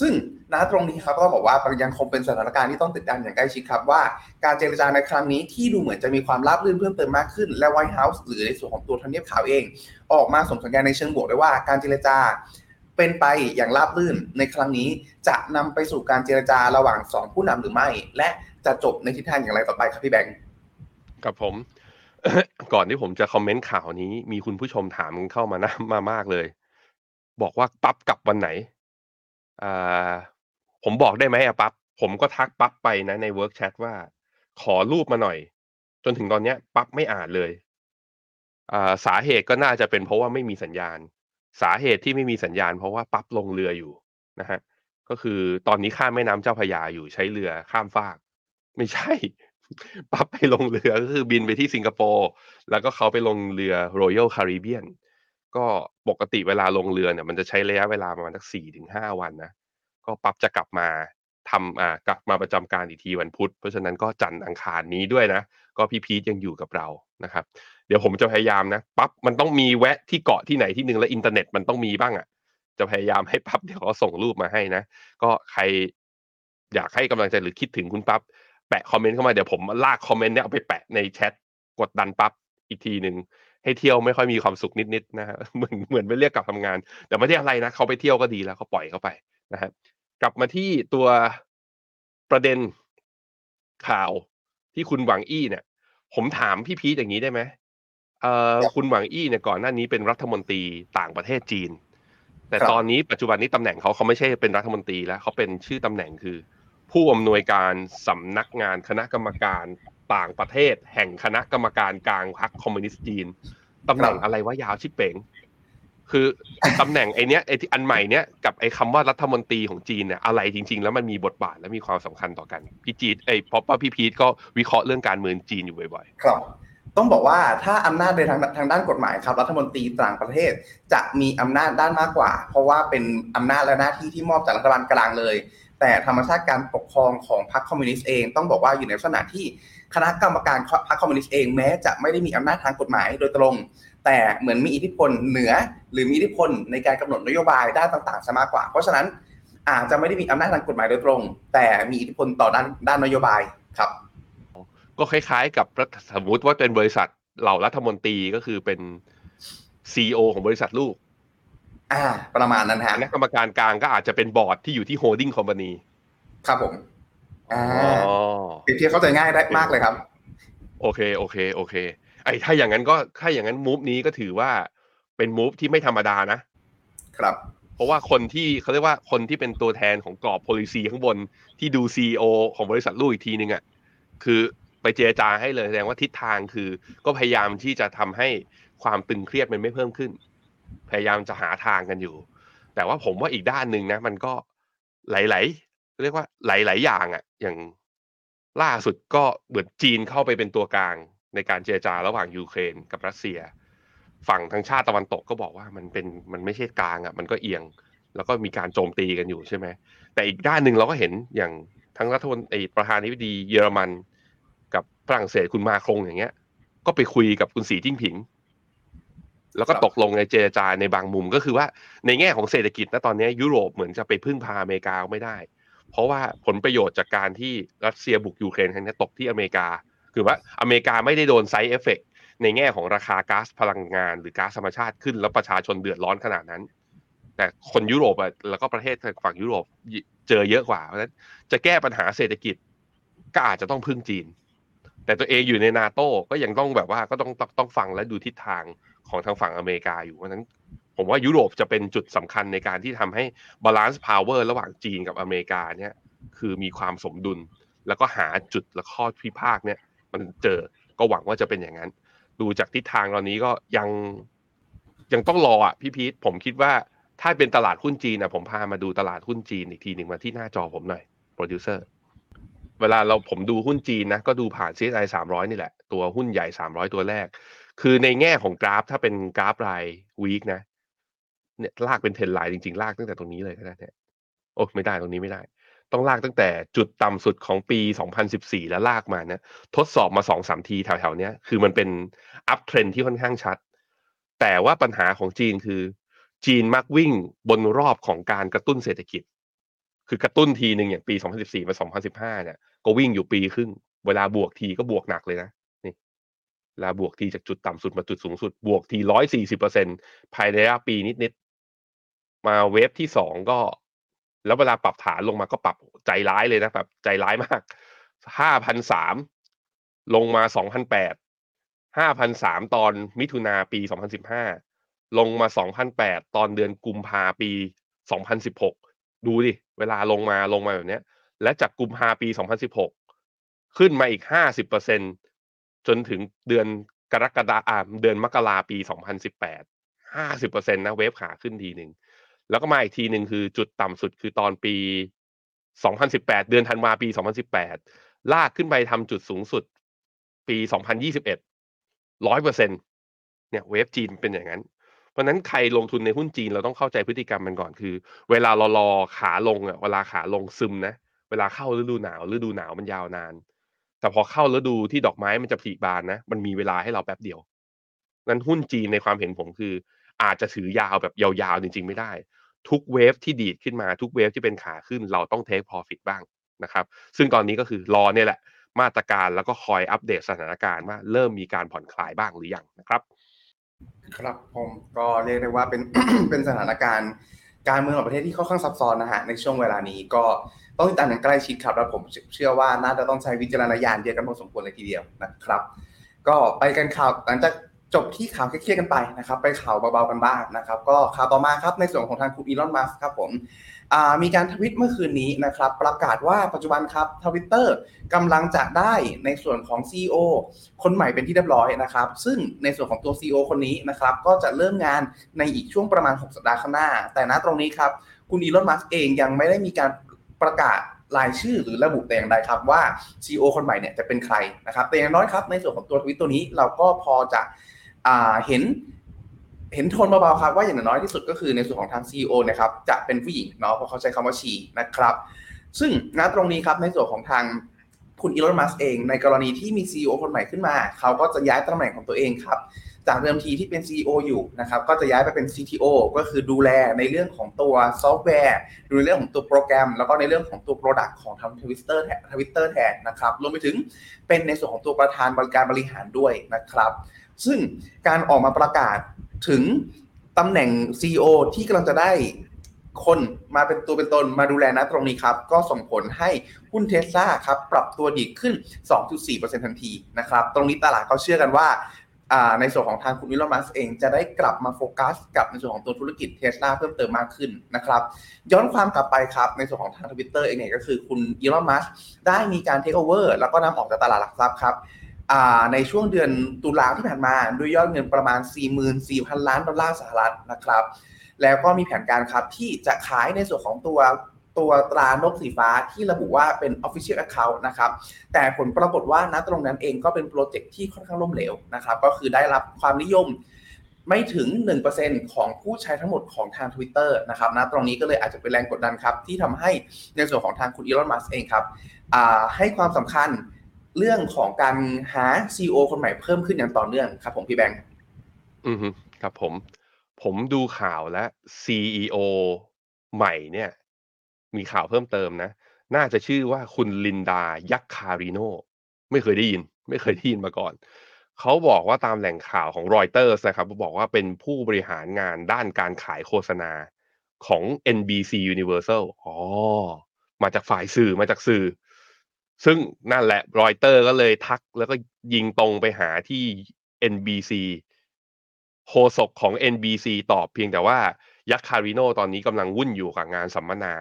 [0.00, 0.12] ซึ่ง
[0.52, 4.02] ณตรงนี้ครับก็บอกว่ายังคงเป็นสถานการณ์ที่ต้องติดตามอย่างใกล้ชิดครับว่า
[4.44, 9.64] การเจรจาในครั้งนี้ที่ดูเหมือนจะมีความราบรื่นเพิ่มเติมมากขึ้น และ White House หรือในส่วนของตัวทำเนียบขาวเอง
[10.12, 12.16] ออกมาส่งสัญญาณในเชิงบวกได้ว่าการเจรจา
[12.96, 14.88] เป็นไปอย่างราบรื่นในครั้งนี้
[15.28, 18.28] จะนำไปสู่การเจรจาระหว่างสองผู้นำหรือไม่ และ
[18.64, 20.34] จะจบในทิศทางอย่างไรต่อไปครับพี่แบงค์
[21.24, 21.54] ครับผม
[22.72, 26.46] ก่อนที่ผมจะคอมเมนต์ข่าวนี้ มีคุณผู้ชมถามเข้ามานะมามากเลย
[27.42, 28.48] บอกว่าปั๊บกลับวันไหน
[29.62, 30.12] อ่า
[30.84, 33.94] ผมบอกได้ไหมอะปั๊บผมก็ทักปั๊บไปนะใน work chat ว่า
[34.62, 35.38] ขอรูปมาหน่อย
[36.04, 37.50] จนถึงตอนเนี้ยปั๊บไม่อ่านเลย
[38.72, 40.98] อ่าสาเหตุก็น่าจะเป็นเพราะว่าไม่มีสัญญาณ
[41.60, 43.92] สาเหตุที่ไม่มีสัญญาณ เพราะว่าปั๊บลงเรืออยู่
[44.40, 44.60] นะฮะ
[45.08, 48.16] ก็คือตอนนี้ข้ามแม่น้ำเจ้าพยาอยู่ใช้เรือข้ามฟาก
[48.76, 49.12] ไม่ใช่
[50.12, 52.28] ปั๊บไปลงเรือก็คือบินไปที่สิงคโปร์
[52.70, 54.86] แล้วก็เขาไปลงเรือ Royal Caribbean
[55.56, 55.66] ก็
[56.08, 59.52] ปกติเวลาลงเรือเนี่ย มันจะใช้ระยะเวลาประมาณสักสี่ถึงห้าวันนะ
[60.06, 60.88] ก็ปั๊บจะกลับมา
[61.50, 65.42] ทำอ่ากลับมาประจำการอีกทีวันพุธ เพราะฉะนั้นก็จันทร์อังคารนี้ด้วยนะ
[65.78, 66.86] ก็พี่พีทยังอยู่กับเรา
[67.24, 67.44] นะครับ
[67.86, 72.26] เดี๋ยวผมจะพยายามนะปั๊บมันต้องมีแวะที่เกาะที่ไหนที่หนึ่งแล้วอินเทอร์เน็ตมันต้องมีบ้างอะ่ะ
[72.78, 74.82] จะพยายามให้ปั๊บเดี๋ยวเขาส่งรูปมาให้นะ
[75.22, 75.62] ก็ใคร
[76.74, 78.20] อยากให้กำลังใจหรือคิดถึงคุณปั๊บ
[78.68, 81.32] แปะคอมเมนต์เข้ามาเดี๋ยวผมลากคอมเมนต์เนี้ยเอาไปแปะในแชท
[81.80, 82.32] กดดันปั๊บ
[82.68, 83.16] อีกทีหนึ่ง
[83.64, 89.08] ให้เที่ยวไม่ค่อยมีความสุขนิดๆนะฮะเหมือนเหมือนไปเรียกกลับทำงาน แต่ไม่ได้อะไรนะเขาไปเที่ยวก็ดีแล้วเขาปล่อยเขาไป
[89.52, 89.70] นะฮะ
[90.22, 91.06] กลับมาที่ตัว
[92.30, 92.58] ประเด็น
[93.88, 94.10] ข่าว
[94.74, 95.64] ที่คุณหวังอี้เนี่ย
[96.14, 97.40] ผมถามพี่พีทอย่างนี้ได้ไหม
[98.22, 100.62] เอ่อคุณหวังอี้เนี่ยก่อนหน้านี้เป็นรัฐมนตรี
[100.98, 101.70] ต่างประเทศจีน
[102.48, 106.36] แต่ครับตอนนี้ปัจจุบันนี้ตำแหน่งเขาเขาไม่ใช่เป็นรัฐมนตรีแล้วเขาเป็นชื่อตำแหน่งคือ
[106.92, 107.72] ผู้อำนวยการ
[108.06, 109.64] สำนักงานคณะกรรมการ
[110.14, 113.26] ต่างประเทศ แห่งคณะกรรมการกลางพรรคคอมมิวนิสต์จีน
[113.88, 115.14] ตำแหน่งอะไรวะยาวชิบเป๋ง
[116.12, 116.26] คือ
[116.80, 124.28] ตำแหน่งไอเนี้ยไอที่อันใหม่เนี้ยกับไอคำว่ารัฐมนตรีของจีนเนี่ยอะไรจริง ๆ แล้วมันมีบทบาทและมีความสำคัญต่อกันพี่จีดไอพราะว่าพี่พีทก็
[124.58, 126.40] วิเคราะห์เรื่องการเมืองจีนอยู่บ่อยๆ ครับ
[126.96, 130.52] ต้องบอกว่าถ้าอำนาจในทางทางด้านกฎหมายครับ รัฐมนตรีต่างประเทศ
[130.92, 133.04] จะมีอำนาจด้านมากกว่า เพราะว่าเป็น
[133.36, 135.36] อำนาจและหน้าที่ที่มอบจากรัฐบาลกลางเลย
[135.80, 139.44] แต่ธรรมชาติการปกครองของพรรคคอมมิวนิสต์เอง ต้องบอกว่าอยู่ในลักษณะที่
[139.94, 143.54] คณะกรรมการพรรคคอมมิวนิสต์เองแม้จะไม่ได้มีอำนาจทางกฎหมายโดยตรง
[144.04, 145.52] แต่เหมือนมีอิทธิพลเหนือ
[145.92, 149.06] หรือมีอิทธิพลในการกำหนดนโยบายด้านต่างๆซะมากกว่า เพราะฉะนั้น
[149.68, 151.20] อาจจะไม่ได้มีอำนาจทางกฎหมายโดยตรง
[151.54, 153.40] แต่มีอิทธิพลต่อด้านด้านนโยบาย
[153.78, 157.08] ครับๆก็คล้ายๆกับรัฐสมมติว่าเป็นบริษัท
[157.40, 158.80] เหล่ารัฐมนตรีก็คือเป็น
[159.92, 160.94] CEO ของบริษัทลูก
[161.92, 162.04] อ่า
[162.36, 165.70] ประมาณนั้นฮะคณะกรรมการกลางก็อาจจะเป็นบอร์ดที่อยู่ที่ holding company
[166.46, 166.72] ครับผม
[167.52, 167.62] อ่า
[168.06, 168.18] อ๋อ
[168.64, 169.94] เปรียบเทียบเข้าใจง่ายได้มากเลยครับ
[170.82, 171.74] โอเค โอเค โอเค
[172.24, 174.50] ไอ้ถ้าอย่างนั้นก็ถ้าอย่างนั้นมูฟนี้ก็ถือว่า
[175.16, 176.38] เป็นมูฟที่ไม่ธรรมดานะ
[177.18, 177.34] ครับ
[177.74, 181.16] เพราะว่าคนที่เขาเรียกว่าคนที่เป็นตัวแทนของกรอบ policy ข้างบน
[181.58, 182.22] ที่ดู CEO
[182.56, 183.62] ของบริษัทลูกอีกทีนึงอะ
[184.24, 184.40] คือ
[184.82, 186.68] ไปเจรจาให้เลยแสดงว่าทิศทางคือ
[187.04, 188.28] ก็พยายามที่จะทำให้
[188.82, 190.10] ความตึงเครียดมันไม่เพิ่มขึ้น
[190.90, 192.14] พยายามจะหาทางกันอยู่
[192.74, 194.32] แต่ว่าผมว่าอีกด้านหนึ่งนะ มันก็
[195.10, 197.56] หลายๆเรียกว่าหลายๆอย่างอะ อย่าง
[198.62, 200.96] ล่าสุดก็เหมือนจีนเข้าไปเป็นตัวกลาง
[201.34, 203.38] ในการเจรจาระหว่างยูเครนกับรัสเซีย
[204.28, 207.62] ฝั่งทางชาติตะวันตกก็บอกว่ามันเป็นมันไม่ใช่กลางอะมันก็เอียง
[208.16, 209.66] แล้วก็มีการโจมตีกันอยู่ใช่ไหม
[210.14, 211.52] แต่อีกด้านหนึ่งเราก็เห็นอย่าง
[211.98, 213.90] ทั้งรัฐมนตรีประธานาธิบดีเยอรมัน
[214.74, 216.32] กับฝรั่งเศสคุณมาครงอย่างเงี้ย
[216.86, 218.14] ก็ไปคุยกับคุณสีจิ้งผิง
[219.56, 221.66] แล้วก็ตกลงในเจรจาในบางมุมก็คือว่า
[222.06, 225.36] ในแง่ของเศรษฐกิจนะตอนนี้ยุโรปเหมือนจะไปพึ่งพาอเมริกาไม่ได้
[225.90, 227.54] เพราะว่าผลประโยชน์จากการที่
[227.86, 229.66] รัสเซียบุกยูเครนครั้งนี้ตกที่อเมริกา
[230.14, 231.98] คือว่าอเมริกาไม่ได้โดนไซ d ์เอฟเฟก
[232.42, 236.62] ในแง่ของราคาก๊าซพลังงานหรือก๊าซธรรมชาติขึ้น แล้วประชาชนเดือดร้อนขนาดนั้น
[237.36, 239.64] แต่คนยุโรปอะแล้วก็ประเทศฝั่งยุโรป
[240.28, 241.12] เจอเยอะกว่า เพราะฉะนั้น
[241.52, 242.56] จะแก้ปัญหาเศรษฐกิจ
[243.34, 244.26] ก็อาจจะต้องพึ่งจีน
[245.06, 248.64] แต่ตัวเองอยู่ในนาโต้ก็ยังต้องแบบว่าก็ต้องต้องฟังและดูทิศทาง
[249.08, 250.44] ของทางฝั่งอเมริกาอยู่เพราะฉะนั้น
[250.96, 253.24] ผมว่ายุโรปจะเป็นจุดสำคัญในการที่ทำให้
[253.64, 255.92] balance power ระหว่างจีนกับอเมริกาเนี่ย
[256.38, 257.38] คือมีความสมดุล
[257.88, 259.78] แล้วก็หาจุดและข้อพิพาทเนี่ย
[260.12, 260.58] มันเจอ
[260.98, 261.90] ก็หวังว่าจะเป็นอย่างนั้น
[262.40, 263.88] ดูจากทิศทางตอนนี้ก็ยัง
[265.12, 266.72] ยังต้องรออะพี่พีทผมคิดว่า
[267.20, 271.02] ถ้าเป็นตลาดหุ้นจีนอะผมพามาดูตลาดหุ้นจีนอีกทีหนึ่งมาที่หน้าจอผมหน่อย
[271.34, 271.84] โปรดิวเซอร์
[272.80, 277.26] เวลาเราผมดูหุ้นจีนนะก็ดูผ่าน CSI 300 นี่แหละ ตัวหุ้นใหญ่ 300 ตัวแรก
[277.80, 279.84] คือในแง่ของกราฟถ้าเป็นกราฟราย
[280.22, 280.60] week นะ
[281.60, 283.94] เนี่ยลากเป็น trend line จริงๆ ลากตั้งแต่ตรงนี้เลยก็ได้เนี่ย
[284.54, 285.40] โอ้ไม่ได้ตรงนี้ไม่ได้
[285.92, 287.80] ต้องลากตั้งแต่จุดต่ำสุดของปี
[288.24, 289.40] 2014 แล้วลากมานะ
[289.76, 291.88] ทดสอบมาสองสามทีแถวๆเนี้ยคือมันเป็น
[292.48, 293.56] uptrend ที่ค่อนข้างชัด
[294.40, 295.82] แต่ว่าปัญหาของจีนคือ
[296.46, 297.12] จีนมักวิ่ง
[297.50, 299.22] บนรอบของการกระตุ้นเศรษฐกิจ
[300.08, 301.74] คือกระตุ้นทีหนึ่งอย่างปี 2014 มา
[302.10, 303.70] 2015 เนี่ย ก็วิ่งอยู่ปีครึ่ง
[304.06, 305.48] เวลาบวกทีก็บวกหนักเลยนะ
[305.84, 305.94] นี่
[306.74, 309.86] เวลาบวกทีจากจุดต่ำสุดมาจุดสูงสุด บวกทีร้อยสี่สิบเปอร์เซ็น
[310.34, 313.58] ภายในระยะปีนิดๆมาเวฟที่สองก็
[314.46, 315.76] แล้วเวลาปรับฐานลงมาก็ปรับ
[316.06, 317.60] ใจร้ายเลยนะแบบใจร้ายมาก
[318.38, 319.14] ห้าพันสาม
[320.14, 321.14] ลงมาสองพันแปด
[321.98, 324.44] ห้าพันสามตอนมิถุนาปีสองพันสิบห้า
[325.18, 327.50] ลงมาสองพันแปดตอนเดือนกุมภาปี
[328.10, 328.74] สองพันสิบหก
[329.26, 331.02] ดูดิ เวลาลงมาลงมาแบบเนี้ย
[331.42, 332.92] และจากกุมภาปีสองพันสิบหก
[333.78, 335.00] ขึ้นมาอีกห้าสิบเปอร์เซ็น
[335.86, 336.66] จนถึงเดือน
[337.12, 339.62] กรกฎาคมเดือนมกราปีสองพันสิบแปด
[340.14, 341.90] ห้าสิบเปอร์เซ็นนะเวฟขาขึ้นทีหนึ่ง
[342.52, 344.74] แล้วก็มาอีกทีหนึ่งคือจุดต่ำสุดคือตอนปี
[345.76, 347.08] 2018 เดือนธันวาปี
[347.70, 349.62] 2018 ลากขึ้นไปทำจุดสูงสุด
[350.48, 350.56] ปี
[351.62, 352.70] 2021ร้อยเปอร์เซ็น
[353.50, 354.62] เนี่ยเวฟจีนเป็นอย่างนั้น
[355.12, 357.94] เพราะนั้นใครลงทุนในหุ้นจีนเราต้องเข้าใจพฤติกรรมมันก่อนคือ
[358.30, 358.88] เวลาเรารอ
[359.18, 360.94] ขาลงอะเวลาขาลงซึมนะ
[361.30, 363.34] เวลาเข้าฤดูหนาวฤดูหนาวมันยาวนาน
[364.00, 367.38] แต่พอเข้าฤดูที่ดอกไม้มันจะผลิบานนะ มันมีเวลาให้เราแป๊บเดียว
[368.28, 369.74] งั้นหุ้นจีนในความเห็นผมคือ
[370.22, 372.10] อาจจะถือยาวแบบยาวๆจริง ๆ ไม่ได้
[372.70, 376.22] ทุกเวฟที่ดีดขึ้นมาทุกเวฟที่เป็นขาขึ้น เราต้องเทค profit บ้าง
[376.64, 376.84] นะครับ
[377.16, 378.38] ซึ่งตอนนี้ก็คือรอเนี่ยแหละ
[378.80, 383.00] มาตรการแล้วก็คอยอัปเดตสถานการณ์ว่าเริ่มมีการผ่อนคลายบ้างหรือยังนะครับ
[384.16, 385.80] ครับผมก็เรียกได้ว่าเป็น
[386.30, 387.10] เป็นสถานการณ์
[387.68, 390.24] การเมืองของประเทศที่ค่อนข้างซับซ้อนนะฮะในช่วงเวลานี้ก็
[390.78, 392.02] ต้องติดตามอย่างใกล้ชิดครับ แล้วผม
[392.34, 395.62] เชื่อว่าน่าจะต้องใช้วิจารณญาณเยอะกันพอสมควรเลยทีเดียวนะครับ
[396.28, 397.52] ก็ไปกันข่าวหลังจาก
[397.94, 403.30] จบที่ข่าวเครียดๆกันไปนะครับ ไปข่าวเบาๆกันบ้างนะครับ ก็ข่าวต่อมาครับในส่วนของทางคุณอีลอนมัสครับผม
[404.22, 407.74] มีการทวิตเมื่อคืนนี้นะครับ ประกาศว่าปัจจุบันครับทวิตเตอร์
[408.14, 410.16] กำลังจะได้ในส่วนของ CEO
[410.82, 415.02] คนใหม่เป็นที่เรียบร้อยนะครับ ซึ่งในส่วนของตัว CEO คนนี้นะครับ ก็จะเริ่มงาน
[415.38, 417.90] ในอีกช่วงประมาณ 6 สัปดาห์ข้างหน้า แต่ณตรงนี้ครับ
[418.30, 419.90] คุณอีลอนมัสเองยังไม่ได้มีการ
[420.42, 420.78] ประกาศ
[421.16, 422.82] รายชื่อหรือระบุแต่อย่างใดครับว่า
[423.24, 427.42] CEO คนใหม่เนี่ยจะเป็นใครนะครับแต่อย่างน้อยครับในส่วนของตัวทวิตตัวนี้เราก็พอจะ
[428.46, 428.62] เห็น
[429.74, 435.14] เห็นโทนเบาๆครับว่าอย่างน้อยที่สุดก็คือในส่วนของทาง CEO นะครับจะเป็นผู้หญิงเนาะเพราะเขาใช้คำว่า she นะครับ
[435.78, 437.44] ซึ่งณตรงนี้ครับในส่วนของทาง
[438.22, 442.58] คุณอีลอนมัสก์เองในกรณีที่มี CEO คนใหม่ขึ้นมา เขาก็จะย้ายตำแหน่งของตัวเองครับ
[443.08, 445.84] จากเดิมทีที่เป็น CEO อยู่นะครับก็จะย้ายไปเป็น CTO
[446.16, 453.76] ก็คือดูแลในเรื่องของตัวซอฟต์แวร์ดูในเรื่องของตัวโปรแกรม แล้วก็ในเรื่องของตัว Product ของทางทวิตเตอร์แทนทวิตเตอร์แทนนะครับรวมไปถึง
[454.28, 456.92] เป็นในส่วนของตัวประธานบริการบริหารด้วยนะครับ
[457.46, 457.58] ซึ่ง
[458.08, 458.98] การออกมาประกาศ
[459.48, 459.62] ถึง
[460.38, 462.12] ตำแหน่ง CEO ที่กำลังจะได้
[463.06, 463.18] คน
[463.56, 466.30] มาเป็นตัวเป็นตนมาดูแลนะตรงนี้ครับ ก็ส่งผลให้
[466.72, 468.54] หุ้นเทสลาครับ ปรับตัวดีขึ้น
[469.08, 471.68] 2.4%ทันทีนะครับ ตรงนี้ตลาดเขาเชื่อกันว่า
[472.60, 478.02] ในส่วนของทางคุณอีลอน มัสก์เองจะได้กลับมาโฟกัส กับในส่วนของตัวธุรกิจเทสลาเพิ่มเติมมากขึ้นนะครับ
[478.52, 481.84] ย้อนความกลับไปครับ ในส่วนของทางทวิตเตอร์เองเนี่ยก็คือคุณอีลอนมัสก์
[482.26, 484.74] ได้มีการเทคโอเวอร์แล้วก็นำออกจากตลาดหลักทรัพย์ครับ
[485.72, 486.30] ในช่วงเดือน
[486.64, 488.40] ตุลาที่ผ่านมาด้วยยอดเงินประมาณ
[488.94, 490.84] 44,000 ล้านดอลลาร์สหรัฐนะครับ
[491.42, 494.00] แล้วก็มีแผนการครับที่จะขายในส่วนของตัว
[494.58, 497.90] ตัวตรานกสีฟ้าที่ระบุว่าเป็น Official Account นะครับ
[498.32, 503.26] แต่ผลปรากฏว่าณตรงนั้นเองก็เป็นโปรเจกต์ที่ค่อนข้างล้มเหลวนะครับ ก็คือได้รับความนิยม
[504.08, 504.48] ไม่ถึง
[504.90, 509.70] 1%ของผู้ใช้ทั้งหมดของทาง Twitter นะครับณตรงนี้ก็เลยอาจจะเป็นแรงกดดันครับ ที่ทำให้
[510.16, 511.64] ในส่วนของทางคุณอีลอน มัสเองครับ
[512.56, 513.28] ให้ความสำคัญ
[513.98, 514.76] เรื่องของการ
[515.12, 517.78] หา CEO คนใหม่เพิ่มขึ้นอย่างต่อเนื่องครับ ผมพี่แบงค์
[518.66, 518.88] อือฮึ
[519.22, 519.52] ครับผม
[520.22, 521.24] ผมดูข่าวและ
[521.62, 522.16] CEO
[523.16, 523.70] ใหม่เนี่ย
[524.56, 525.50] มีข่าวเพิ่มเติมนะ
[525.94, 528.38] น่าจะชื่อว่าคุณลินดายักคาริโน
[529.10, 530.72] ไม่เคยได้ยิน ไม่เคยได้ยินมาก่อน
[531.40, 536.72] เขาบอกว่าตามแหล่งข่าวของรอยเตอร์สนะครับบอกว่าเป็นผู้บริหารงานด้านการขายโฆษณา
[537.46, 537.62] ของ
[537.96, 539.34] NBC Universal อ๋อ
[540.42, 541.62] มาจากฝ่ายสื่อมาจากสื่อ
[542.64, 542.78] ซึ่ง
[543.12, 544.94] นั่นแหละรอยเตอร์ก็เลยทักแล้วก็
[545.34, 546.44] ยิงตรงไปหาที่
[547.12, 547.52] NBC
[548.88, 550.98] โฆษกของ NBC ตอบเพียงแต่ว่า
[551.50, 553.94] ยักษ์คาริโนตอนนี้กำลังวุ่นอยู่กับงานสัมมนา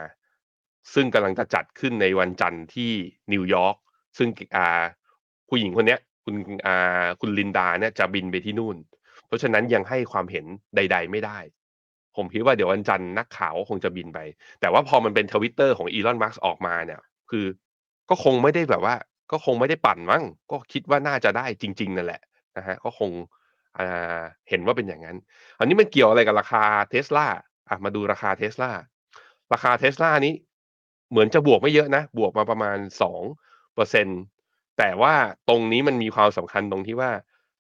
[0.93, 2.91] ซึ่งกำลังจะจัดขึ้นในวันจันทร์ที่
[3.33, 3.75] นิวยอร์ก
[4.17, 4.67] ซึ่งอา
[5.49, 6.77] ผู้หญิงคนนี้คุณอา
[7.21, 8.77] คุณลินดาเนี่ยจะบินไปที่นู่น
[9.27, 10.45] เพราะฉะนั้นยังให้ความเห็น
[10.75, 11.39] ใด ๆ ไม่ได้
[12.15, 14.19] ผมคิดว่าเดี๋ยววันจันทร์นักข่าวคงจะบินไป
[14.61, 17.45] แต่ว่าพอมันเป็นทวิตเตอร์ของอีลอนมัสก์ออกมาเนี่ย คือ
[18.11, 18.95] ก็คงไม่ได้แบบว่า
[19.31, 22.21] ก็คงไม่ได้ปั่นมั้งก็คิดว่าน่าจะได้จริง ๆ นั่นแหละ
[22.57, 23.11] นะฮะก็คง
[24.49, 25.17] เห็นว่าเป็นอย่างนั้น
[25.59, 27.27] อันนี้มันเกี่ยวอะไรกับราคาเทสลา
[27.69, 28.71] อะมาดูราคาเทสลา
[29.53, 30.33] ราคาเทสลานี้
[31.09, 33.21] เหมือนจะบวกไม่เยอะนะ บวกมาประมาณสอง
[33.75, 34.07] เปอร์เซ็นต์
[34.77, 35.13] แต่ว่า
[35.49, 37.11] ตรงนี้มันมีความสำคัญตรงที่ว่า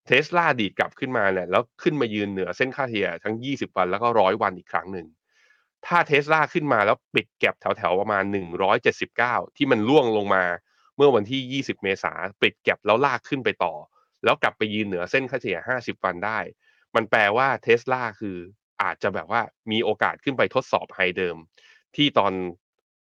[0.07, 5.07] เทสลาดีดกลับขึ้นมาเนี่ยแล้วขึ้นมายืนเหนือเส้นค่าเฉลี่ยทั้ง 20 วันแล้วก็ร้อยวันอีกครั้งหนึ่ง
[5.85, 8.23] ถ้าเทสลาขึ้นมาแล้วปิดแก็บแถวๆประมาณ
[8.89, 10.43] 179 ที่มันล่วงลงมา
[10.95, 13.73] เมื่อวันที่ 20 เมษาปิดแก็บแล้วลากขึ้นไปต่อ
[14.23, 16.39] แล้วกลับไปยืนเหนือเส้นค่าเฉลี่ย 50 วันได้
[16.95, 18.37] มันแปลว่าเทสลาคือ
[18.81, 19.41] อาจจะแบบว่า
[19.71, 21.37] มีโอกาสขึ้นไปทดสอบไฮเดิม
[21.95, 22.33] ที่ตอน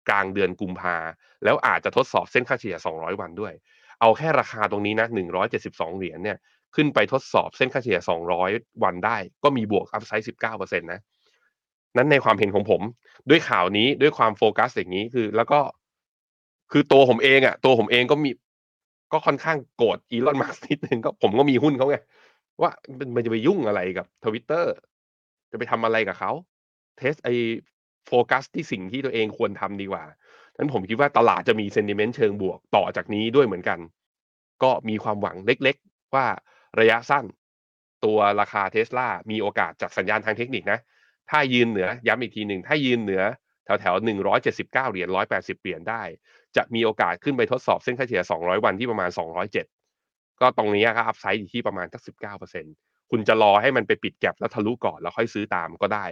[0.09, 0.97] กลางเดือนกุมภา
[1.43, 3.53] แล้วอาจจะทดสอบเส้นค่าเฉลี่ย 200 วันด้วย
[4.01, 5.07] เอาแค่ราคาตรงนี้นะ
[5.53, 6.37] 172 เหรียญเนี่ย
[6.75, 7.99] ขึ้นไปทดสอบเส้นค่าเฉลี่ย
[8.41, 11.01] 200 วันได้ ก็มีบวกอัพไซด์19%นะ
[11.97, 12.81] นั้นในความเห็นของผม
[13.29, 15.59] ด้วยข่าวนี้ด้วยความโฟกัสอย่างนี้คือ แล้วก็
[16.71, 18.29] คือตัวผมเองอะ่ะ ตัวผมเองก็มี
[19.13, 21.97] ก็ค่อนข้างโกรธอีลอนมัสนิดนึงก็ผมก็มีหุ้นเขาไง
[22.61, 22.71] ว่า
[23.15, 24.73] มันจะไปยุ่งอะไรกับทวิตเตอร์
[25.51, 26.31] จะไปทำอะไรกับเขา
[26.97, 27.29] เทสลา
[28.07, 30.03] โฟกัสที่สิ่งที่ตัวเองควรทำดีกว่า
[30.57, 33.79] นั้นผมคิดว่าตลาดจะมี sentiment เชิงบวกต่อจากนี้ด้วยเหมือนกัน
[34.63, 36.25] ก็มีความหวังเล็กๆ ว่า
[36.79, 37.25] ระยะสั้น
[38.05, 40.79] ตัวราคาเทสลามีโอกาสจากสัญญาณทางเทคนิคนะ
[41.29, 43.23] ถ้ายืนเหนือย้ำอีกทีหนึ่งถ้ายืนเหนือ
[43.65, 46.03] แถวแถวหนึ่งร้อยเจ็ดสิบเก้าเหรียญร้อยแปดสิบเหรียญได้
[46.55, 49.65] จะมีโอกาสขึ้นไปทดสอบเส้นค่าเฉลี่ยสองร้อยวันที่ประมาณสองร้อยเจ็ด
[50.41, 52.65] ก็ตรงนี้ก็ upside อยู่ที่ประมาณสักสิบเก้าเปอร์เซ็นต์
[53.11, 56.05] คุณจะรอให้มันไปปิด gap แล้วทะลุก่อนแล้วค่อยซื้อตามก็ได้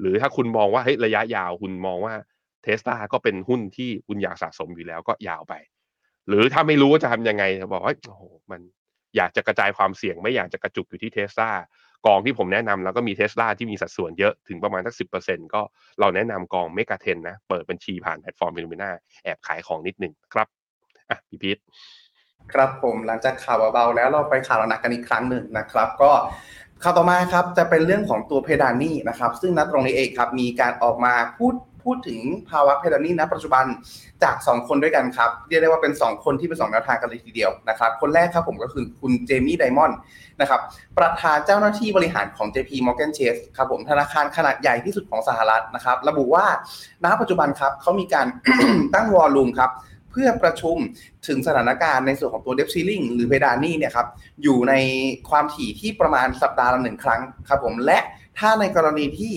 [0.00, 2.14] หรือถ้าคุณมองว่าเฮ้ยระยะยาวคุณมองว่า
[2.62, 5.54] เทสลาก็เป็นหุ้นที่คุณอยากสะสมอยู่แล้วก็ยาวไป
[6.28, 8.60] หรือถ้าไม่รู้ว่าจะทำยังไงบอกว่าโอ้โหมัน
[9.16, 11.50] อยากจะกระจายความเสี่ยงไม่อยากจะกระจุกอยู่ที่เทสลา
[12.06, 15.04] กองที่ผมแนะนำแล้วก็มีเทสลาที่มีสัดส่วนเยอะถึงประมาณสักสิบ
[15.54, 15.60] ก็
[16.00, 18.90] เราแนะนำกอง MEGA10นะเปิดบัญชีผ่านแพลตฟอร์ม FINNOMENA
[19.24, 20.48] แอบขายของนิดหนึ่งครับ
[21.10, 21.58] อะพี่พีท
[22.52, 26.10] ครับผมหลังจากข่าวเบาๆแล้วเราไปข่าวหนักกันอีกครั้งหนึ่งนะครับ ก็
[26.82, 32.18] ข่าวต่อมาครับจะเป็นเรื่องของตัวเพดานนี่นะครับ ซึ่งณตรงนี้เองครับมีการออกมาพูด พูดถึง
[32.50, 33.64] ภาวะเพดานนี่ณปัจจุบัน
[34.22, 39.98] จาก 2 คนด้วยกันครับ เรียกได้ว่าเป็น 2 คนที่เป็น2แนวทางกันเลยทีเดียวนะครับ คนแรกครับผมก็คือคุณเจมี่ไดมอนด์
[40.40, 40.60] นะครับ
[40.98, 46.46] ประธานเจ้าหน้าที่บริหารของ JP Morgan Chase ครับผมธนาคารขนาดใหญ่ที่สุดของสหรัฐนะครับ ระบุว่า
[47.04, 48.26] ณปัจจุบันครับเขามีการ
[48.94, 49.72] ตั้ง war room ครับ
[50.10, 50.76] เพื่อประชุม
[51.26, 54.06] ถึงสถานการณ์ในส่วนของตัว debt ceiling หรือเพดานหนี้เนี่ยครับ
[54.42, 54.74] อยู่ใน
[55.30, 57.98] ความถี่ที่ประมาณสัปดาห์ละหนึ่งครั้งครับผมและ
[58.38, 59.34] ถ้าในกรณีที่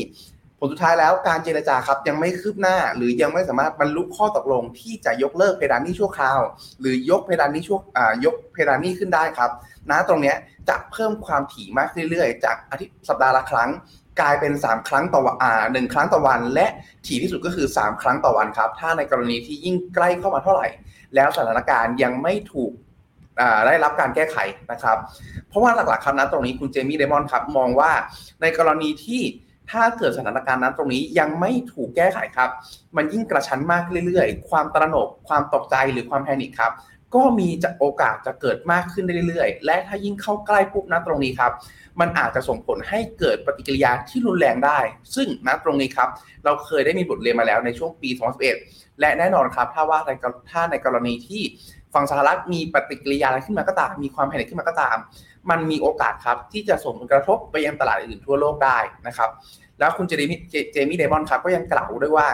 [0.60, 6.39] ผลสุดท้ายแล้วการเจรจาครับยังไม่คืบหน้า หรือยังไม่สามารถบรรลุข้อตกลงที่จะยกเลิกเพดานหนี้ชั่วคราว
[6.80, 9.52] หรือยกเพดานหนี้ชั่วอ่ายกเพดานหนี้ขึ้นได้ครับ
[9.89, 10.34] ณตรงนี้
[10.70, 13.70] จะเพิ่มความถี่มากเรื่อยๆ จากอาทิตย์สัปดาห์ละครั้ง
[14.22, 15.36] กลายเป็น 3 ครั้งต่อวัน
[15.74, 16.68] หนึ่งครั้งต่อวัน และ
[17.08, 20.68] ถี่ที่สุดก็คือ 3 ครั้งต่อวันครับ ถ้าในกรณีที่ยิ่งใกล้เข้ามาเท่าไหร่
[21.15, 22.72] แล้วสถานการณ์ยังไม่ถูก
[23.65, 24.38] ได้รับการแก้ไข
[24.72, 24.98] นะครับ
[25.50, 27.91] เพราะว่าหลักๆครับนะตรงนี้คุณเจมี่เดมอนครับมองว่า
[28.41, 29.22] ในกรณีที่
[29.71, 32.49] ถ้าเกิดสถานการณ์นั้นตรงนี้ยังไม่ถูกแก้ไขครับ
[32.95, 36.73] มันยิ่งกระชั้นมากเรื่อยๆ ความตระหนก ความตกใจหรือความแพนิคครับ
[37.15, 41.51] ก็มีจะโอกาสจะเกิดมากขึ้นเรื่อยๆ และถ้ายิ่งเข้าใกล้ปุ๊บนะตรงนี้ครับ
[41.99, 44.80] มันอาจจะส่งผลให้เกิดปฏิกิริยาที่รุนแรงได้
[45.15, 46.10] ซึ่งณตรงนี้ครับ
[46.45, 48.10] เราเคยได้มีบทเรียนมาแล้วในช่วงปี
[48.56, 50.12] 2011 และแน่นอนครับถ้าว่าใน
[50.51, 51.41] ถ้าในกรณีที่
[51.93, 54.97] ฝั่งสหรัฐมีปฏิกิริยาอะไรขึ้นมาก็ตาม มีความแพนิคขึ้นมาก็ตาม
[55.49, 58.77] มันมีโอกาสครับที่จะส่งผลกระทบไปยังตลาดอื่นทั่วโลกได้
[59.08, 59.29] นะครับ
[59.79, 60.39] แล้วคุณเจมี่
[60.71, 62.27] เจมี่เดมอนครับก็ยังกล่าวด้วยว่า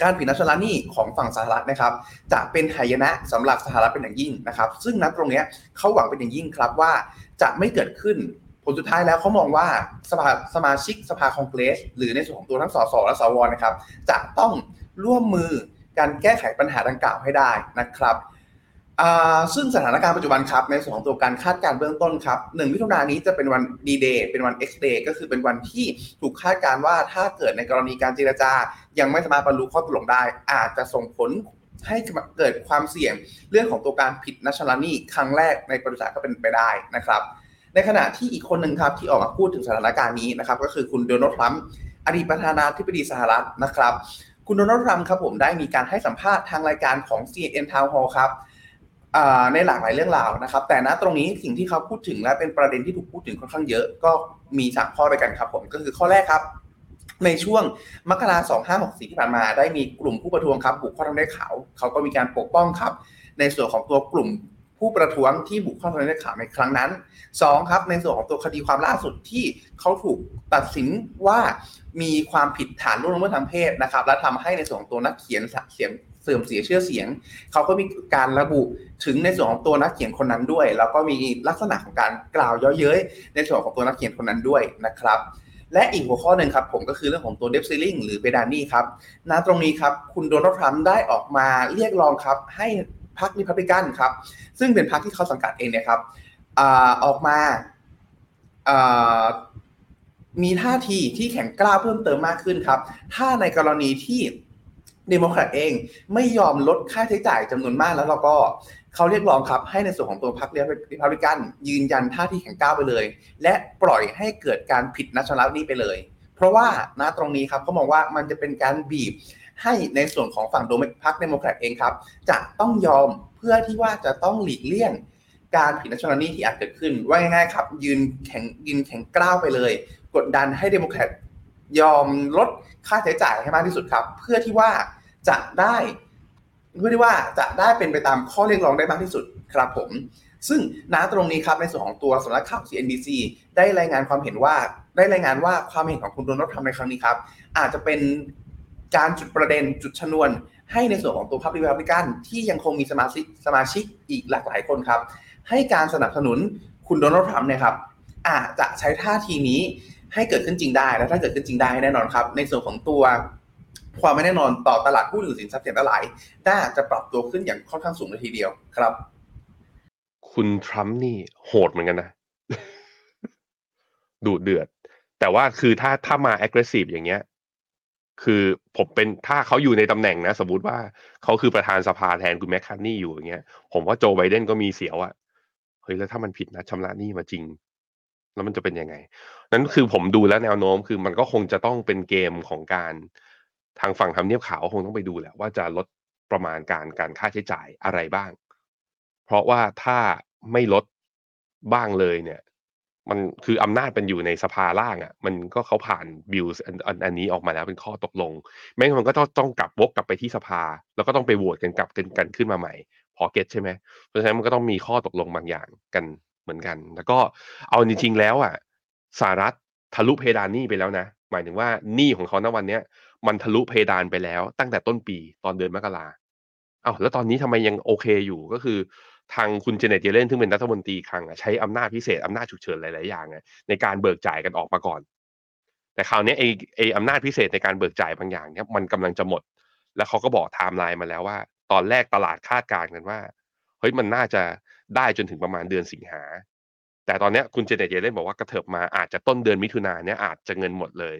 [0.00, 1.92] การผิดนัดชำระหนี้ของฝั่งสหรัฐนะครับ
[2.32, 5.42] จะเป็นหายนะสำหรับสหรัฐเป็นอย่างยิ่งนะครับ ซึ่งนัดตรงนี้
[5.78, 6.92] เขาหวังเป็นอย่างยิ่งครับว่า
[7.42, 8.16] จะไม่เกิดขึ้น
[8.64, 9.66] ผลสุดท้ายแล้วเขามองว่า
[10.10, 13.74] สภาสมาชิกสภาคองเกรส หรือในส่วนของตัวทั้งสสและสวนะครับ
[14.10, 14.52] จะต้อง
[15.04, 15.50] ร่วมมือ
[15.98, 18.16] การแก้ไขปัญหาดังกล่าวให้ได้นะครับ
[19.54, 25.86] ซึ่งสถานการณ์ปัจจุบันครับ ในส่วนของตัวการคาดการเบื้องต้นครับหนึ่งมิถุนายนนี้จะเป็นวันดีเดย์เป็นวัน X day ก็คือเป็นวันที่
[26.20, 28.52] ถูกคาดการว่าถ้าเกิดในกรณีการเจรจา
[28.98, 31.30] ยังไม่สามารถบรรลุข้อตกลงได้ อาจจะส่งผล
[31.88, 31.96] ให้
[32.38, 33.14] เกิดความเสี่ยง
[33.50, 37.22] เรื่องของตัวการผิดนัชลานีครั้งแรกในประวัติศาสตร์ก็เป็นไปได้นะครับ
[37.74, 41.60] ในขณะที่อีกคนหนึ่งครับที่ออกมาพูดถึงสถานการณ์นี้นะครับ ก็คือคุณโดนัลด์ทรัมป์
[42.06, 43.92] อดีตประธานาธิบดีสหรัฐนะครับ
[44.46, 48.30] คุณโดนัลด์ทรัมป์ครับผมได้มีการให้สัมภาษณ์ทางรายการของ CNN Town Hall ครับ
[49.52, 54.10] ในหลากหลายเรื่องราวนะครับ แต่ณตรงนี้สิ่งที่เขาพูดถึงและเป็นประเด็นที่ถูกพูดถึงค่อนข้างเยอะก็
[54.58, 56.42] มีสามข้อด้วยกันครับผมก็คือข้อแรกครับ
[57.24, 57.62] ในช่วง
[58.10, 62.92] มกราสองห้าหกสี่ที่ผ่านมาได้มีกลุ่มผู้ประท้วงครับบุกเข้าทำได้ขาวเขาก็มีการปกป้องครับ
[63.38, 64.28] ในส่วนของตัวกลุ่ม
[64.78, 66.90] ผู้ประท้วงที่บุกเข้าทำได้ขาวในครั้งนั้น
[67.30, 69.44] 2ครับ ในส่วนของตัวคดีความล่าสุดที่
[69.80, 70.18] เขาถูก
[70.54, 70.88] ตัดสิน
[71.26, 71.40] ว่า
[72.02, 75.90] มีความผิดฐานล่วงละเมิดทางเพศนะครับ และทำให้ในส่วนของตัวนักเขียนเสียง
[76.22, 77.06] เสื่อมเสียชื่อเสียง
[77.52, 78.62] เขาก็มีการระบุ
[79.04, 81.16] ถึงในส่วนของตัวนักเขียนคนนั้นด้วย แล้วก็มี
[81.48, 82.98] ลักษณะของการกล่าวเย้ยเย้ย
[83.34, 85.18] ในส่วนของตัวนักเขียนคนนั้นด้วยนะครับ
[85.74, 88.84] และอีกหัวข้อหนึ่งครับผมก็คือเรื่องของตัว debt ceiling หรือเพดานหนี้ครับ
[89.30, 92.68] ณตรงนี้ครับคุณโดนัลด์ทรัมป์ได้ออกมาเรียกร้องครับให้
[93.18, 94.12] พรรคริพับลิกันครับ
[94.58, 96.00] ซึ่งเป็นพรรคที่เขาสังกัดเองเนี่ยครับ
[97.04, 97.38] ออกมา
[100.42, 102.80] มีท่าทีที่แข็งกร้าวเพิ่มเติมมากขึ้นครับ
[103.14, 104.20] ถ้าในกรณีที่
[105.12, 105.72] เดโมแครตเอง
[106.14, 108.36] ไม่ยอมลดค่าใช้จ่ายจำนวนมากแล้วเราก็
[108.94, 110.60] เขาเรียกร้องครับให้ในส่วนของตัวพรรครี
[111.02, 113.04] พับลิกันยืนยันท่าทีแข็งกร้าวไปเลย
[113.42, 115.96] และปล่อยให้เกิดการผิดนัดชำระหนี้ไปเลย
[116.36, 116.66] เพราะว่า
[117.00, 119.12] ณตรงนี้ครับเขามองว่ามันจะเป็นการบีบ
[119.62, 121.94] ให้ในส่วนของฝั่งโดมพรรคเดโมแครตเองครับ
[122.30, 124.92] จะต้องยอมเพื่อที่ว่าจะต้องหลีกเลี่ยง
[125.56, 129.72] การผิดนัดชำระหนี้ที่อาจเกิดขึ้น ว่าง่ายๆครับ ยืนแข็งยืนแข็งกร้าวไปเลย
[130.14, 131.10] กดดันให้เดโมแครต
[131.80, 132.06] ยอม
[132.38, 132.48] ลด
[132.88, 134.70] ค่าใช้จ่ายให้มากที่สุดครับ เพื่อที่ว่า
[135.28, 135.76] จะได้
[136.78, 139.90] เพื่อที่ว่าจะได้เป็นไปตามข้อเรียกร้องได้มากที่สุดครับผม
[140.48, 140.60] ซึ่ง
[140.94, 143.08] ณตรงนี้ครับในส่วนของตัวสำนักข่าว CNBC
[143.56, 144.54] ได้รายงานความเห็นว่า
[144.96, 147.16] ได้รายงานว่าความเห็นของคุณโดนัลด์ทรัมป์ในครั้งนี้ครับ
[147.58, 148.00] อาจจะเป็น
[148.96, 150.30] การจุดประเด็นจุดชนวน
[150.72, 155.00] ให้ในส่วนของตัวพรรครีพับลิกันที่ยังคงมีสมาชิกสมาชิกอีกหลากหลายคนครับ
[155.48, 156.38] ให้การสนับสนุน
[156.88, 157.74] คุณโดนัลด์ทรัมป์เนี่ยครับ
[158.28, 159.60] อาจจะใช้ท่าทีนี้
[160.14, 163.02] ให้เกิดขึ้นจริงได้และถ้าเกิดขึ้นจริงได้แน่นอนครับ ในส่วนของตัว
[164.00, 166.02] ความไม่แน่นอนต่อตลาดหุ้นหรือสินทรัพย์เสี่ยงทั้งหลาย
[166.48, 168.92] น่าจะปรับตัวขึ้นอย่างค่อนข้างสูงเลยทีเดียวครับ
[170.32, 172.08] คุณทรัมป์นี่โหดเหมือนกันนะ
[174.26, 174.66] ดูเดือด
[175.20, 177.20] แต่ว่าคือถ้าถ้ามา aggressive อย่างเงี้ย
[178.22, 178.42] คือ
[178.76, 180.76] ผมเป็นถ้าเขาอยู่ในตำแหน่งนะ สมมติว่า
[181.22, 185.12] เขาคือประธานสภาแทนคุณแมคคานนี่อยู่อย่างเงี้ย ผมว่าโจไบเดนก็มีเสียวอะ
[185.84, 187.44] เฮ้ยแล้วถ้ามันผิดนะชำระหนี้มาจริง
[188.34, 188.94] แล้วมันจะเป็นยังไง
[189.52, 192.94] นั้นคือผมดูแล้วแนวโน้มคือมันก็คงจะต้องเป็นเกมของการ
[193.80, 195.86] ทางฝั่งทำเนียบขาวคงต้องไปดูแหละว่าจะลด
[196.32, 198.30] ประมาณการการค่าใช้จ่ายอะไรบ้าง
[199.26, 199.98] เพราะว่าถ้า
[200.52, 200.84] ไม่ลด
[201.72, 202.40] บ้างเลยเนี่ย
[203.10, 208.32] มันคืออำนาจเป็นอยู่ในสภาล่างอะ่ะ มันก็เขาผ่านบิลอันอันอันนี้ออกมาแล้วเป็นข้อตกลง
[208.76, 210.62] แม้มันก็ต้องต้องกลับวกกลับไปที่สภา
[210.96, 212.74] แล้วก็ต้องไปโหวตกันกลับกันกันขึ้นมาใหม่
[213.16, 213.68] พอเก็ตใช่ไหม
[214.08, 216.04] เพราะฉะนั้นมันก็ต้องมีข้อตกลงบางอย่างกัน
[216.42, 217.18] เหมือนกัน แล้วก็
[217.70, 218.54] เอาจริงๆแล้วอะ
[219.20, 219.54] สหรัฐ
[219.94, 222.80] ทะลุเพดานหนี้ไปแล้วนะ หมายถึงว่าหนี้ของเขาณวันเนี้ย
[223.26, 226.06] มันทะลุเพดานไปแล้วตั้งแต่ต้นปีตอนเดือนมกรา
[226.84, 228.78] อ้าวแล้วตอนนี้ทำไมยังโอเคอยู่ก็คือ
[229.34, 233.26] ทางคุณเจเนตเยเลนซึ่งเป็นรัฐมนตรีคลังใช้อำนาจพิเศษอำนาจฉุกเฉินหลาย ๆ อย่าง
[233.68, 235.00] ในการเบิกจ่ายกันออกมาก่อน
[235.94, 239.42] แต่คราวนี้ไอ้ไอ้อำนาจพิเศษในการเบิกจ่ายบางอย่างเนี่ยมันกำลังจะหมด
[239.96, 241.38] แล้วเขาก็บอกไทม์ไลน์มาแล้วว่า
[241.72, 243.18] ตอนแรกตลาดคาดการณ์กันว่า
[243.80, 244.42] เฮ้ยมันน่าจะ
[244.96, 246.22] ได้จนถึงประมาณเดือนสิงหา
[247.06, 251.16] แต่ตอนนี้คุณเจเนตเยเลนบอกว่ากระเถิบมาอาจจะต้นเดือนมิถุนาเนี่ยอาจจะเงินหมดเลย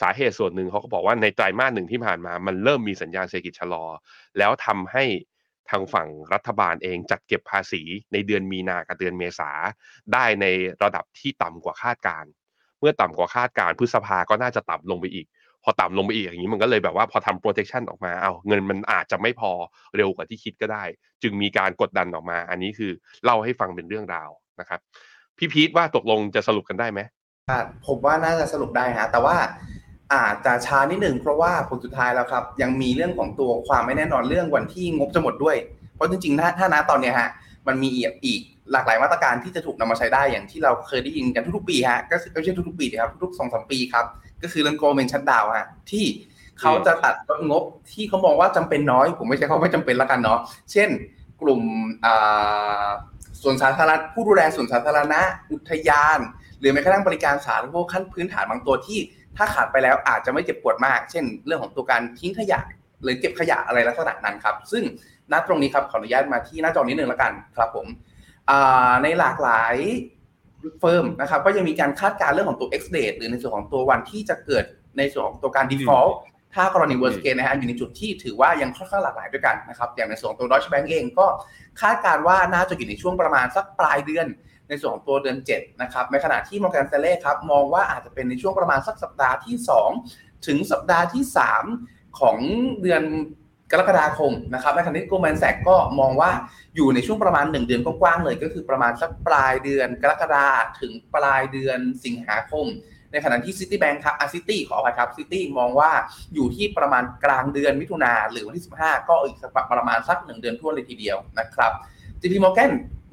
[0.00, 3.84] สาเหตุส่วนหนึ่งเขาก็บอกว่าในไตรมาสหนึ่งที่ผ่านมา มันเริ่มมีสัญญาณเศรษฐกิจชะลอ
[4.38, 5.04] แล้วทำให้
[5.70, 9.50] ทางฝั่งรัฐบาลเองจัดเก็บภาษีในเดือนมีนากับเดือนเมษา
[10.12, 10.46] ได้ใน
[10.82, 12.24] ระดับที่ต่ำกว่าคาดการ
[12.80, 15.26] เมื่อต่ำกว่าคาดการพฤษภาก็น่าจะต่ำลงไปอีก
[15.64, 19.50] พอต่ำลงไปอีกอย่างนี้มันก็เลยแบบว่าพอทำ protection ออกมาเอาเงินมันอาจจะไม่พอ
[19.96, 20.84] เร็วกว่าที่คิดก็ได้
[21.22, 22.92] จึงมีการกดดันออกมา อันนี้คือ
[23.24, 24.30] เล่าให้ฟังเป็นเรื่องราว
[24.60, 24.80] นะครับ
[25.38, 27.00] พี่พีทว่าตกลงจะสรุปกันได้ไหม
[27.86, 29.36] ผมว่าน่าจะสรุปได้ฮะแต่ว่า
[30.14, 35.56] อาจจะช้านิดหนึ่งเพราะว่าผลสุดท้ายแล้วครับ ยังมีเรื่องของตัวความไม่แน่นอนเรื่องวันที่งบจะหมดด้วย
[35.94, 37.30] เพราะจริงๆ ถ้าถ้านะตอนนี้ฮะ
[37.66, 37.88] มันมี
[38.26, 38.40] อีก
[38.72, 44.04] หลากหลายมาตรการที่จะถูกนำมาใช้ได้อย่างที่เราเคยได้ยินกันทุกๆปีฮะก็ไม่ใช่ทุกๆปีนะครับทุกๆสองสามปีครับ
[44.42, 46.04] ก็คือเรื่องโกลเมนชัดดาวฮะที่
[46.60, 47.14] เขาจะตัด
[47.50, 50.40] งบที่เขามองว่าจำเป็นน้อย ผมไม่ใช่เขาไม่จำเป็นละกันเนาะ
[50.72, 50.88] เช่น
[51.42, 51.60] กลุ่ม
[53.42, 56.18] ส่วนสาธารณะผู้ดูแลส่วนสาธารณะอุทยาน
[56.60, 58.98] หรือแม้กระทั่งบริการสาธารณูปขั้นพื้นฐานบางตัวที่
[59.36, 62.60] ถ้าขาดไปแล้วอาจจะไม่เจ็บปวดมาก เช่น เรื่องของตัวการทิ้งขยะ
[63.02, 64.82] หรือเก็บขยะอะไรลักษณะนั้นครับ ซึ่ง
[65.32, 67.86] ณตรงนี้ครับขออนุญาตมาที่หน้าจอนิดนึงแล้วกันครับผม
[69.02, 69.74] ในหลากหลาย
[70.80, 74.64] firm นะครับก็ยังมีการคาดการณ์เรื่องของตัว X date หรือในส่วนของตัววันที่จะเกิด
[74.98, 76.12] ในส่วนของตัวการ default
[76.54, 81.26] ถ้ากรณี worst case นะฮะอยู่ในจุดที่ถือว่ายังค่อนข้างหลากหลายด้วยกันนะครับอย่างในส่วนของตัว Deutsche Bank เองก็
[81.80, 84.26] คาดการณ์ว่าน่าจะอยู่ในช่วงประมาณสักปลายเดือน
[84.68, 89.56] ในส่วนของตัวเดือน7นะครับในขณะที่ Morgan Stanley ครับมองว่าอาจจะเป็นในช่วงประมาณสักสัปดาห์ที่
[90.00, 91.24] 2 ถึงสัปดาห์ที่
[91.70, 92.36] 3 ของ
[92.82, 93.02] เดือน
[93.72, 96.30] กรกฎาคมนะครับในขณะที่ Goldman Sachs ก็มองว่า
[96.76, 100.46] อยู่ในช่วงประมาณ 1 เดือนกว้างๆเลย ก็คือประมาณสักปลายเดือนกรกฎา
[100.80, 102.66] ถึงปลายเดือนสิงหาคม
[103.12, 105.90] ในขณะที่ Citibank ครับอ่า Citi ขออภัยครับ Citi มองว่า
[106.34, 109.36] อยู่ที่ประมาณกลางเดือนมิถุนาหรือวันที่ 15 ก็อีก
[109.72, 111.72] ประมาณสัก 1 เดือนถ้วนเลยทีเดียวนะครับ
[112.20, 112.70] JP Morgan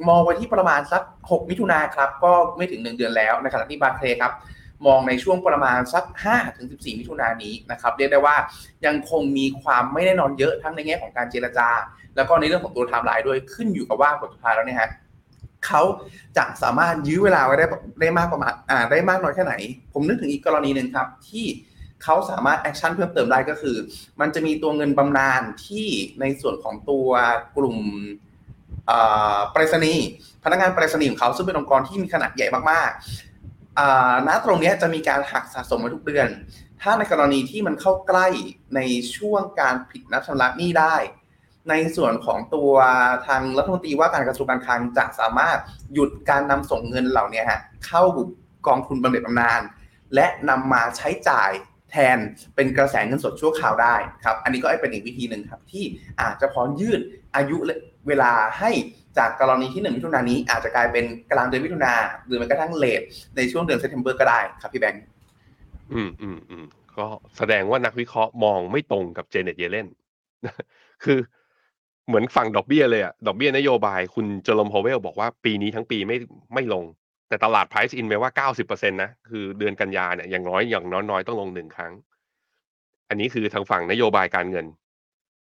[0.10, 4.34] มองไว้ที่ประมาณสัก 6 มิถุนาครับ ก็ไม่ถึง 1 เดือนแล้วในขณะที่ Barclays ครับ
[4.88, 6.04] มองในช่วงประมาณสัก
[6.52, 8.36] 5-14 มิถุนายนนี้นะครับเรียกได้ว่า
[8.86, 11.70] ยังคงมีความไม่แน่นอนเยอะทั้งในแง่ของการเจรจา
[12.16, 14.89] แล้วก็ในเรื่องของตัวไทม์ไลน์ด้วยขึ้นอยู่กับว่าผลสุดท้ายแล้วเนี่ยฮะ
[15.66, 15.82] เขา
[16.38, 17.66] จะสามารถยื้อเวลาไว้ได้
[18.02, 19.54] ได้มากประมาณอ่าได้มากน้อยแค่ไหน
[19.93, 21.45] ผมนึกถึงอีกกรณีหนึ่งครับ ที่
[22.04, 23.78] เขาสามารถ action เพิ่มเติมได้ก็คือ
[24.22, 25.88] มันจะมีตัวเงินบำนาญที่
[26.22, 27.08] ในส่วนของตัว
[27.58, 27.78] กลุ่ม
[29.52, 30.06] ไปรษณีย์
[30.44, 36.28] พนักงานไปรษณีย์ของเขาซึ่งเป็นองค์กรที่มีขนาดใหญ่มากๆณตรงนี้จะมีการหักสะสมมาทุกเดือน
[36.82, 38.28] ถ้าในกรณีที่มันเข้าใกล้
[38.76, 38.80] ใน
[39.16, 40.96] ช่วงการผิดนัดชำระหนี้ได้
[41.70, 42.74] ในส่วนของตัว
[43.28, 45.58] ทางรัฐมนตรีว่าการกระทรวงการคลังจะสามารถ
[45.94, 47.44] หยุดการนำส่งเงินเหล่านี้
[47.88, 48.04] เข้า
[48.68, 49.62] กองทุนบำเหน็จบำนาญ
[50.16, 51.52] และนำมาใช้จ่าย
[51.92, 52.18] แทน
[52.56, 55.84] เป็นกระแสเงินสดชั่วคราวได้ครับ อันนี้ก็เป็นอีกวิธีหนึ่งครับที่
[56.22, 57.02] อาจจะพอยืด
[57.36, 57.58] อายุ
[58.08, 58.72] เวลาให้
[59.18, 61.94] จากกรณีที่หนึ่งมิถุนายนนี้อาจจะกลายเป็นกลางเดือนมิถุนา
[62.26, 63.01] หรือแม้กระทั่ง late
[63.36, 65.04] ในช่วงเดือน September ก็ได้ครับพี่แบงค์
[65.94, 66.66] อืมอืมอืม
[66.98, 67.06] ก็
[67.38, 69.88] แสดงว่านักวิเคราะห์มองไม่ตรงกับเจเน็ตเยเลน
[71.04, 71.20] คือ
[72.08, 76.18] เหมือนฝั่งดอกเบี้ยเลยอะดอกเบี้ยนโยบายคุณเจอโรมพาวเวลบอกว่าปีนี้ทั้งปีไม่
[76.54, 76.84] ไม่ลง
[77.32, 81.93] แต่ตลาด price in ไว้ว่า 90%นะ คือเดือนกันยาเนี่ยอย่างน้อยอย่างน้อยๆ ต้องลงหนึ่งครั้ง
[83.09, 84.65] อันนี้คือทางฝั่งนโยบายการเงิน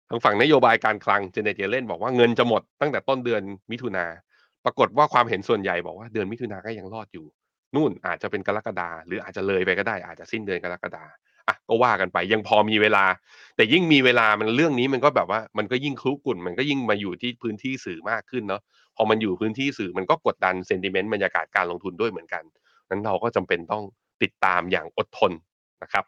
[0.09, 4.07] ทางฝั่งนโยบายการคลังเจเนตเยเลนบอกว่าเงินจะหมดตั้งแต่ต้นเดือนมิถุนา
[4.65, 7.27] ปรากฏว่าความเห็นส่วนใหญ่บอกว่าเดือนมิถุนาก็ยังรอดอยู่
[7.75, 11.05] นู่นอาจจะเป็นกรกฎาหรืออาจจะเลยไปก็ได้ อาจจะสิ้นเดือนกรกฎา
[11.49, 13.05] อะก็ว่ากันไปยังพอมีเวลา
[13.57, 18.63] แต่ยิ่งมีเวลามันเรื่องนี้มันก็แบบว่ามันก็ยิ่งคลุกกุ่นมันก็ยิ่งมาอยู่ที่พื้นที่สื่อมากขึ้นเนาะ
[18.97, 22.43] พอมันอยู่พื้นที่สื่อมันก็กดดันเซนติเมนต์บรรยากาศการลงทุนด้วยเหมือนกัน
[22.89, 23.83] นั้นเราก็จำเป็นต้อง
[24.23, 25.33] ติดตามอย่างอดทน
[25.83, 26.05] นะครับ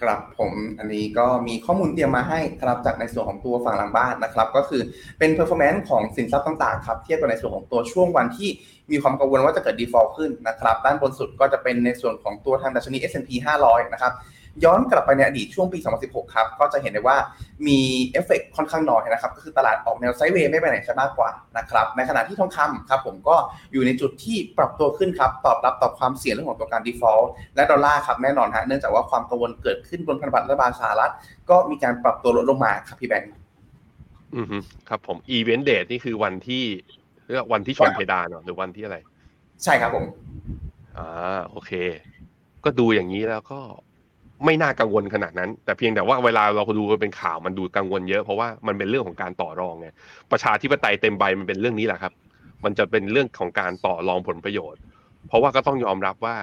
[0.00, 4.82] ครับผมอันนี้ก็มีข้อมูลเตรียมมาให้ครับจากในส่วนของตัวฝั่งหลังบ้านนะครับ ก็คือ
[5.18, 8.50] เป็น performance ของสินทรัพย์ต่างๆครับเทียบกับในส่วนของตัวช่วงวันที่
[8.90, 13.30] มีความกังวลว่าจะเกิด default ขึ้นนะครับ ด้านบนสุดก็จะเป็นในส่วนของตัวทางดัชนี S&P
[13.64, 14.12] 500 นะครับ
[14.64, 17.16] ย้อนกลับไปในอดีตช่วงปี 2016 ครับ ก็จะเห็นได้ว่า
[17.66, 17.78] มี
[18.12, 23.36] เอฟเฟกค่อนข้างน้อยนะครับ ก็คือตลาดออกแนว sideway ไม่ไปไหนจะมากกว่านะครับ ในขณะที่ทองคำครับผมก็
[23.72, 27.26] อยู่ในจุดที่ปรับตัวขึ้นครับ ตอบรับต่อความเสี่ยงเรื่องของตัวการ default
[27.56, 31.12] และดอลลาร์ครับแน่นอนฮะ เนื่องจากว่าความกังวลเกิดขึ้นบนพันธบัตรรัฐบาลสหรัฐ
[31.50, 33.32] ก็มีการปรับตัวลดลงมาครับพี่แบงค์
[34.34, 34.46] อืม
[34.88, 36.64] ครับผมอีเวนต์เดทนี่คือวันที่
[37.26, 38.96] เรียกวันที่ชนเพดานหรือวันที่อะไร
[39.64, 40.04] ใช่ครับผม
[40.98, 41.72] อ่า โอเค
[42.64, 43.60] ก็ดูอย่างนี้แล้วก็
[44.44, 49.88] ไม่น่ากังวลขนาดนั้น แต่เพียงแต่ว่าเวลาเราดูเป็นข่าวมันดูกังวลเยอะเพราะว่ามันเป็นเรื่องของการต่อรองไง
[50.32, 52.12] ประชาธิปไตยเต็มใบมันเป็นเรื่องนี้แหละครับ
[52.64, 54.80] มันจะเป็นเรื่องของการต่อรองผลประโยชน์
[55.28, 56.36] เพราะว่าก็ต้องยอมรับว่า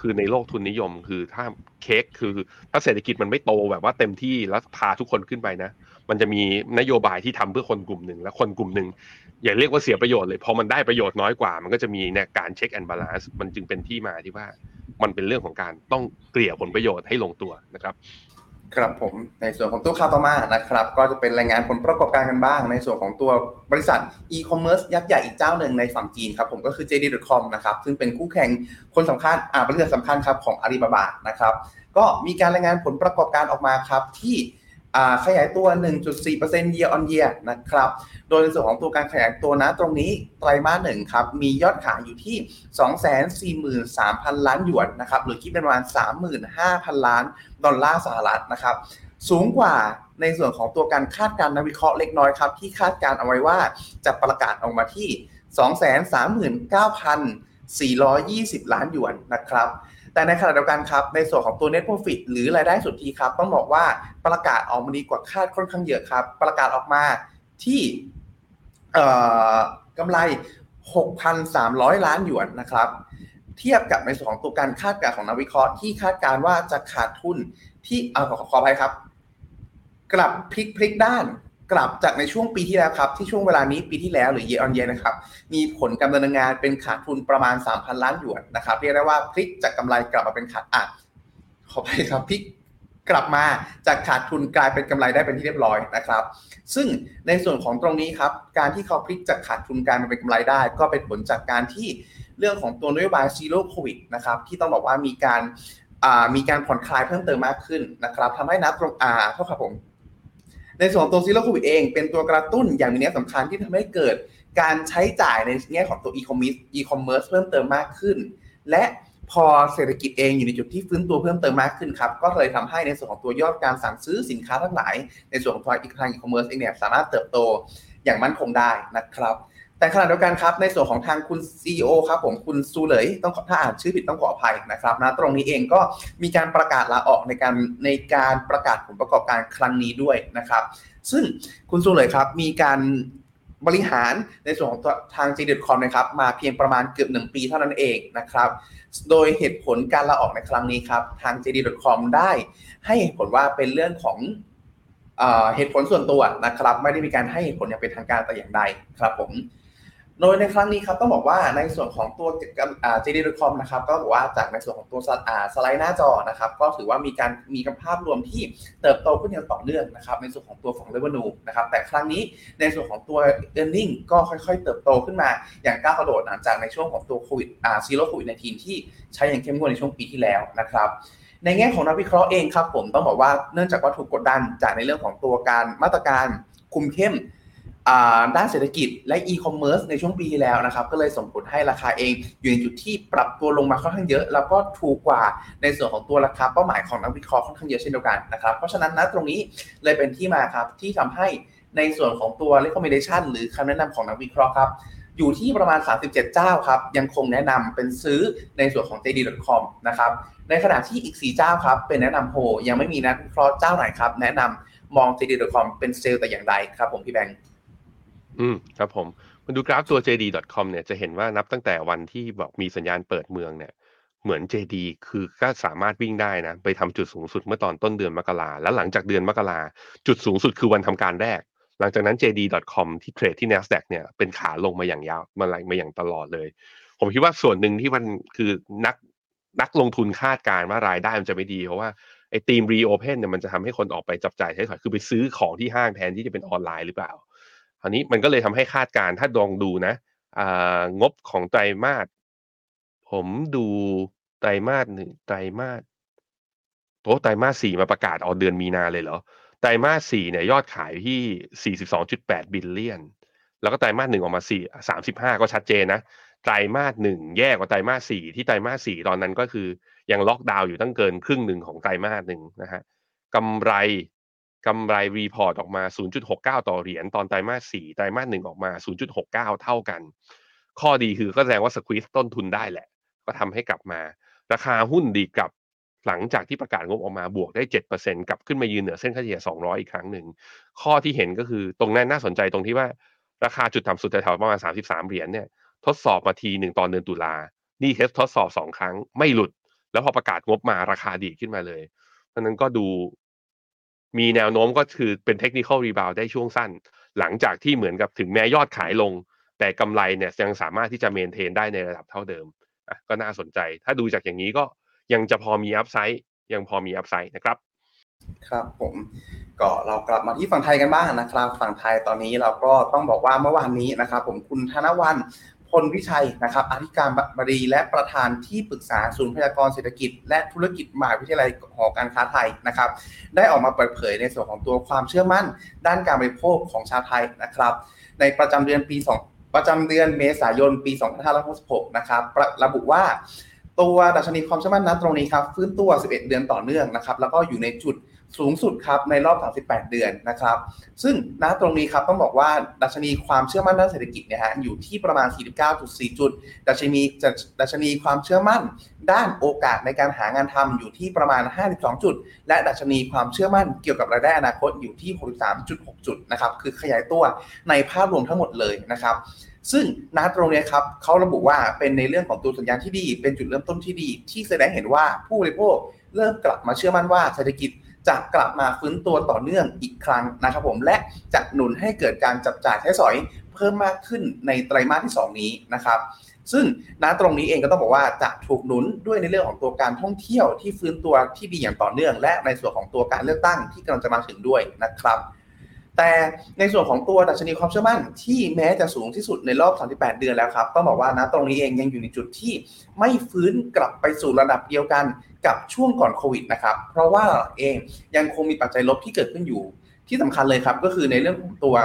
[0.00, 1.44] คือในโลกทุนนิยม คือถ้า
[1.82, 2.32] เค้กคือ
[2.70, 5.70] ถ้าเศรษฐกิจมันไม่โตแบบว่าเต็มที่แล้วพาทุกคนขึ้นไปนะ
[6.10, 6.42] มันจะมี
[6.78, 8.88] นโยบายที่ทำเพื่อคนกลุ่มหนึ่งและคนกลุ่มหนึ่ง
[9.44, 14.46] อย่าเรียกว่าเสียประโยชน์เลยพอมันได้ประโยชน์น้อยกว่า มันก็จะมีในการ check and balance มันจึงเป็นที่มาที่ว่า
[15.02, 17.94] มันเป็นเรื่องของการต้องเกลี่ยผลประโยชน์ให้ลงตัวนะครับ
[18.76, 23.30] ครับผมในส่วนของตัวข่าวต่อมานะครับ ก็จะเป็นรายงานผลประกอบการกันบ้าง ในส่วนของตัว
[23.72, 24.00] บริษัท
[24.32, 28.50] อีคอมเมิร์ซยักษ์ใหญ่อีกเจ้าหนึ่งในฝั่งจีนครับผมก็คือ JD.com นะครับซึ่งเป็นคู่แข่ง
[28.94, 31.54] คนสำคัญอ่าบริษัทสำคัญครับของอาลีบาบานะครับ
[31.96, 34.36] ก็มีการรายงานผลประกอบการออกมาครับที่
[35.26, 35.66] ขยายตัว
[36.22, 37.90] 1.4% year on year นะครับ
[38.28, 42.36] โดยในส่วนของตัวการขยายตัวนะตรงนี้ไตรมาสหนึ่งครับ มียอดขายอยู่ที่
[43.84, 45.84] 243,000 ล้านหยวนนะครับ หรือคิดเป็นประมาณ
[46.44, 47.24] 35,000 ล้าน
[47.64, 48.76] ดอลลาร์สหรัฐนะครับ
[49.28, 49.74] สูงกว่า
[50.20, 53.58] ในส่วนของตัวการคาดการณ์นักวิเคราะห์เล็กน้อยครับ ที่คาดการเอาไว้ว่า
[54.04, 55.08] จะประกาศออกมาที่
[58.64, 59.68] 239,420 ล้านหยวนนะครับ
[60.14, 63.84] แต่ในขณะเดียวกันครับ ในส่วนของตัว net profit หรือรายได้สุทธิครับ ต้องบอกว่า
[64.26, 67.02] ประกาศออกมาดีกว่าคาดค่อนข้างเยอะครับ ประกาศออกมา
[67.64, 67.80] ที่
[69.98, 70.18] กำไร
[70.92, 72.88] 6,300 ล้านหยวนนะครับ
[73.58, 77.36] เทียบกับในส่วนของตัวการคาดการณ์ของนักวิเคราะห์ที่คาดการณ์ว่าจะขาดทุน
[77.86, 78.92] ที่เอาขอขอไปครับ
[80.14, 81.24] กลับพลิกพลิกด้าน
[81.72, 85.14] กลับจากในช่วงปีที่แล้วครับ ที่ช่วงเวลานี้ปีที่แล้วหรือเยออนเยนะครับ
[85.54, 90.82] มีผลดำเนินงานเป็นขาดทุนประมาณ 3,000 ล้านหยวนนะครับ เรียกได้ว่าพลิกจากกำไรกลับมาเป็นขาดอะ
[91.70, 92.42] ขออภัยครับพลิก
[93.10, 93.44] กลับมา
[93.86, 96.22] จากขาดทุนกลายเป็นกำไรได้เป็นที่เรียบร้อยนะครับ
[96.74, 96.86] ซึ่ง
[97.26, 101.88] ในส่วนของตรงนี้ครับ การที่เขาพลิกจากขาดทุนกลายมาเป็นกำไรได้ ก็เป็นผลจากการที่
[102.38, 105.42] เรื่องของตัวนโยบาย Zero COVID นะครับที่ต้องบอกว่ามีการ
[106.34, 109.72] มีการผ่อนคลายเพิ่มเติมมากขึ้นนะครับทำให้นับตรงอ่าเท่ากับผม
[110.78, 114.16] ในส่วนของตัว Zero COVID เองเป็นตัวกระตุ้นอย่างมีนัยสำคัญที่ทำให้เกิด
[114.60, 118.16] การใช้จ่ายในแง่ของตัวอีคอมมิอีคอมเมิร์ซเพิ่มเติมมากขึ้น
[118.70, 118.84] และ
[119.32, 124.94] พอเศรษฐกิจเองอยู่ในจุดที่ฟื้นตัวเพิ่มเติมมากขึ้นครับ ก็เลยทำให้ในส่วนของตัวยอดการสั่งซื้อสินค้าทั้งหลาย
[125.30, 127.38] ในส่วนของทางอีคอมเมิร์ซเองเนี่ยสามารถเติบโต
[128.04, 129.36] อย่างมั่นคงได้นะครับ
[129.78, 135.80] แต่ขณะเดียวกันครับในส่วนของทางคุณ CEO ครับผมคุณ Xu Lei ต้องถ้าอ่านชื่อผิดต้องขออภัยนะครับณตรงนี้เองก็
[136.22, 137.54] มีการประกาศลาออกในการ
[137.84, 140.62] ในการประกาศผลประกอบการครั้งนี้ด้วยนะครับ
[141.10, 141.24] ซึ่ง
[141.70, 142.80] คุณซูเลยครับมีการ
[143.66, 144.12] บริหาร
[144.44, 144.80] ในส่วนของ
[145.16, 148.50] ทาง JD.com นะครับมาเพียงประมาณเกือบหนึ่งปีเท่านั้นเองนะครับ
[149.10, 152.30] โดยเหตุผลการลาออกในครั้งนี้ครับทาง JD.com ได้
[152.86, 154.18] ให้เหตุผลว่าเป็นเรื่องของ
[155.56, 158.60] เหตุผลส่วนตัวนะครับ ไม่ได้มีการให้เหตุผลอย่างเป็นทางการแต่อย่างใด
[158.98, 159.30] ครับผม
[160.20, 162.28] โดยในครั้งนี้ครับต้องบอกว่าในส่วนของตัว
[163.04, 165.00] JD.com นะครับก็บอกว่าจากในส่วนของตัว
[165.54, 168.42] สไลด์หน้าจอนะครับก็ถือว่ามีการมีกภาพรวมที่
[168.82, 172.22] เติบโตขึ้นอย่างต่อเนื่องนะครับในส่วนของตัวของ revenue นะครับแต่ครั้งนี้
[172.60, 173.18] ในส่วนของตัว
[173.60, 175.30] earning ก็ค่อยๆ เติบโตขึ้นมา
[175.62, 178.76] อย่างก้าวกระโดดหลังจากในช่วงของตัวโควิดอ่าซีโร่โควิดในทีที่
[179.14, 180.88] ใช้อย่างเข้มงวดในช่วงปีที่แล้วนะครับ
[181.44, 186.26] ในแง่ของนักวิเคราะห์เองครับผมต้องบอกว่าเนื่องจากว่าถูกกดดันจากในเรื่องของตัวการมาตรการ
[186.74, 187.14] คุมเข้ม
[188.36, 195.22] ด้านเศรษฐกิจและอีคอมเมิร์ซในช่วงปีที่แล้วนะครับ ก็เลยส่งผลให้ราคาเองอยู่ในจุดที่ปรับตัวลงมาค่อนข้างเยอะ แล้วก็ถูกกว่า
[195.62, 199.40] ในส่วนของตัวราคาเป้าหมายของนักวิเคราะห์ค่อนข้างเยอะเช่นเดียวกันนะครับ เพราะฉะนั้นนะตรงนี้
[199.84, 201.28] เลยเป็นที่มาครับที่ทำให้
[201.76, 204.70] ในส่วนของตัว recommendation หรือคำแนะนำของนักวิเคราะห์ครับ
[205.16, 208.20] อยู่ที่ประมาณ 37 เจ้าครับ ยังคงแนะนำเป็นซื้อ
[208.58, 210.10] ในส่วนของ JD.com นะครับ
[210.50, 212.36] ในขณะที่อีก 4 เจ้าครับ เป็นแนะนำโฮ
[212.68, 217.36] ยังไม่มีนักวิเคราะห์เจ้าไหนครับ แนะนำมอง JD.com เป็นเซลล์แต่อย่างใดครับผมพี่แบงค์
[218.40, 219.06] อืมครับผม
[219.44, 223.72] มาดูกราฟตัว JD.com เนี่ยจะเห็นว่านับตั้งแต่วันที่บอกมีสัญญาณเปิดเมืองเนี่ย
[224.24, 224.74] เหมือน JD
[225.08, 229.60] คือก็สามารถวิ่งได้นะ ไปทำจุดสูงสุดเมื่อตอนต้นเดือนมกราแล้วหลังจากเดือนมกรา
[230.06, 231.40] จุดสูงสุดคือวันทำการแรก
[231.80, 236.48] หลังจากนั้น JD.com ที่เทรดที่ NASDAQ เนี่ยเป็นขาลงมาอย่างยาวมาไหลมาอย่างตลอดเลย
[237.00, 238.04] ผมคิดว่าส่วนหนึ่งที่มัน
[238.36, 238.50] คือ
[238.86, 238.96] นัก
[239.60, 241.88] นักลงทุนคาดการณ์ว่ารายได้มันจะไม่ดีเพราะว่า
[242.30, 247.12] ไอ้ธีม reopen เนี่ยมันจะทำให้คนออกไปจับจ่ายใช้สอยคือไปซื้อของที่ห้างแทนที่จะเป็นออนไลน์หรือเปล่า
[247.80, 249.94] คราวนี้มันก็เลยทำให้คาดการณ์ถ้าลองดูนะ
[251.00, 252.06] งบของไตรมาส
[253.10, 253.26] ผม
[253.56, 253.66] ดู
[254.40, 255.82] ไตรมาสหนึ่งไตรมาส
[257.02, 259.18] โอ้ไตรมาสสี่มาประกาศออกเดือนมีนาเลยเหรอ
[259.60, 261.20] ไตรมาสสี่เนี่ยยอดขายที่
[261.64, 263.00] สี่สิบสองจุดแปด billion
[263.62, 266.00] แล้วก็ไตรมาสหนึ่งออกมาสี่สามสิบห้าก็ชัดเจนนะ
[266.44, 269.66] ไตรมาสหนึ่งแย่กว่าไตรมาสสี่ที่ไตรมาสสี่ตอนนั้นก็คือ
[270.12, 272.82] ยังล็อกดาวน์อยู่ตั้งเกินครึ่งหนึ่งของไตรมาสหนึ่งนะฮะ
[273.34, 273.72] กำไร
[274.66, 275.82] กำไร report ออกมา
[276.26, 278.70] 0.69 ต่อเหรียญตอนไตรมาส 4 ไตรมาส 1 ออกมา
[279.16, 280.00] 0.69 เท่ากัน
[280.80, 282.86] ข้อดีคือก็แสดงว่า squeeze ต้นทุนได้แหละ
[283.26, 284.00] ก็ทำให้กลับมา
[284.52, 285.50] ราคาหุ้นดีกลับ
[286.06, 287.62] หลังจากที่ประกาศงบออกมาบวกได้
[287.96, 290.26] 7%กลับขึ้นมายืนเหนือเส้นค่าเฉลี่ย 200 อีกครั้งหนึ่ง
[290.80, 292.86] ข้อที่เห็นก็คือตรงนั้นน่าสนใจตรงที่ว่า
[293.44, 295.46] ราคาจุดต่ำสุดแถวๆประมาณ 33 เหรียญเนี่ย
[295.86, 297.34] ทดสอบมาทีหนึ่งตอนเดือนตุลา
[297.82, 299.50] นี่ test ทดสอบ 2 ครั้งไม่หลุด
[299.92, 301.82] แล้วพอประกาศงบมาราคาดีขึ้นมาเลย
[302.28, 302.86] เพราะนั้นก็ดู
[304.18, 306.70] มีแนวโน้มก็คือเป็น technical rebound ได้ช่วงสั้น
[307.18, 309.12] หลังจากที่เหมือนกับถึงแม้ยอดขายลง
[309.58, 312.46] แต่กำไรเนี่ยยังสามารถที่จะ maintain ได้ในระดับเท่าเดิม
[312.88, 314.64] อะก็น่าสนใจ ถ้าดูจากอย่างนี้ก็
[315.12, 316.20] ยังจะพอมี upside
[316.52, 317.56] ยังพอมี upside นะครับ
[318.48, 318.94] ครับผม
[319.60, 325.16] ก็เรากลับมาที่ฝั่งไทยกันบ้างนะครับ ฝั่งไทยตอนนี้เราก็ต้องบอกว่าเมื่อวานนี้นะครับ ผมคุณธนวัน
[325.70, 332.88] พลวิชัยนะครับอธิการบดีและประธานที่ปรึกษาศูนย์พยากรเศรษฐกิจ และธุรกิจมหาวิทยาลัยหอการค้าไทยนะครับ
[333.36, 335.46] ได้ออกมาเปิดเผยในส่วนของตัวความเชื่อมั่น
[335.86, 337.72] ด้านการบริโภคของชาวไทยนะครับ
[338.20, 338.96] ในประจำเดือนปี
[339.26, 340.92] 2 ประจำเดือนเมษายนปี
[341.44, 342.22] 2566 นะครับ
[342.64, 343.04] ระบุว่า
[343.80, 347.94] ตัวดัชนีความเชื่อมั่นนั้นตรงนี้ครับฟื้นตัว 11 เดือนต่อเนื่องนะครับ แล้วก็อยู่ในจุด
[348.38, 350.56] สูงสุดครับในรอบ 38 เดือนนะครับ
[351.02, 352.50] ซึ่งณตรงนี้ครับต้องบอกว่า
[352.82, 355.28] ดัชนีความเชื่อมั่นด้านเศรษฐกิจเนี่ยฮะอยู่ที่ประมาณ
[355.72, 356.30] 49.4 จุด
[356.68, 357.02] ดัชนี
[357.60, 358.62] ดัชนีความเชื่อมั่น
[359.12, 362.14] ด้านโอกาสในการหางานทำอยู่ที่ประมาณ 52 จุด
[362.48, 365.12] และดัชนีความเชื่อมั่นเกี่ยวกับรายได้อนาคตอยู่ที่
[365.58, 367.22] 63.6 จุดนะครับ คือขยายตัว
[367.68, 369.16] ในภาพรวมทั้งหมดเลยนะครับ
[369.72, 369.84] ซึ่ง
[370.16, 375.76] ณตรงนี้ครับเขาระบุว่าเป็นในเรื่องของตัวสัญญาณที่ดี เป็นจุดเริ่มต้นที่ดี ที่แสดงเห็นว่าผู้บริโภค
[376.16, 377.70] เริ่มกลับมาเชื่อมั่นว่าเศรษฐกิจ
[378.08, 380.96] จะกลับมาฟื้นตัวต่อเนื่องอีกครั้งนะครับผมและ
[381.34, 383.14] จะหนุนให้เกิดการจับจ่ายใช้สอย
[383.54, 385.98] เพิ่มมากขึ้นในไตรมาสที่ 2 นี้นะครับ
[386.52, 386.64] ซึ่ง
[387.02, 395.18] ณตรงนี้เองก็ต้องบอกว่าจะถูกหนุนด้วยในเรื่องของตัวการท่องเที่ยวที่ฟื้นตัวที่ดีอย่างต่อเนื่อง และในส่วนของตัวการเลือกตั้งที่กำลังจะมาถึงด้วยนะครับ
[395.98, 396.12] แต่
[396.58, 402.52] ในส่วนของตัวดัชนีความเชื่อมั่นที่แม้จะสูงที่สุดในรอบ 38 เดือนแล้วครับต้องบอกว่านะตรงนี้เองยังอยู่ในจุดที่
[402.98, 405.04] ไม่ฟื้นกลับไปสู่ระดับเดียวกัน
[405.46, 407.24] กับช่วงก่อนโควิดนะครับ เพราะว่า
[407.58, 407.76] เอง
[408.16, 409.62] ยังคงมีปัจจัยลบที่เกิดขึ้นอยู่
[410.08, 411.76] ที่สำคัญเลยครับก็คือในเรื่องของตัว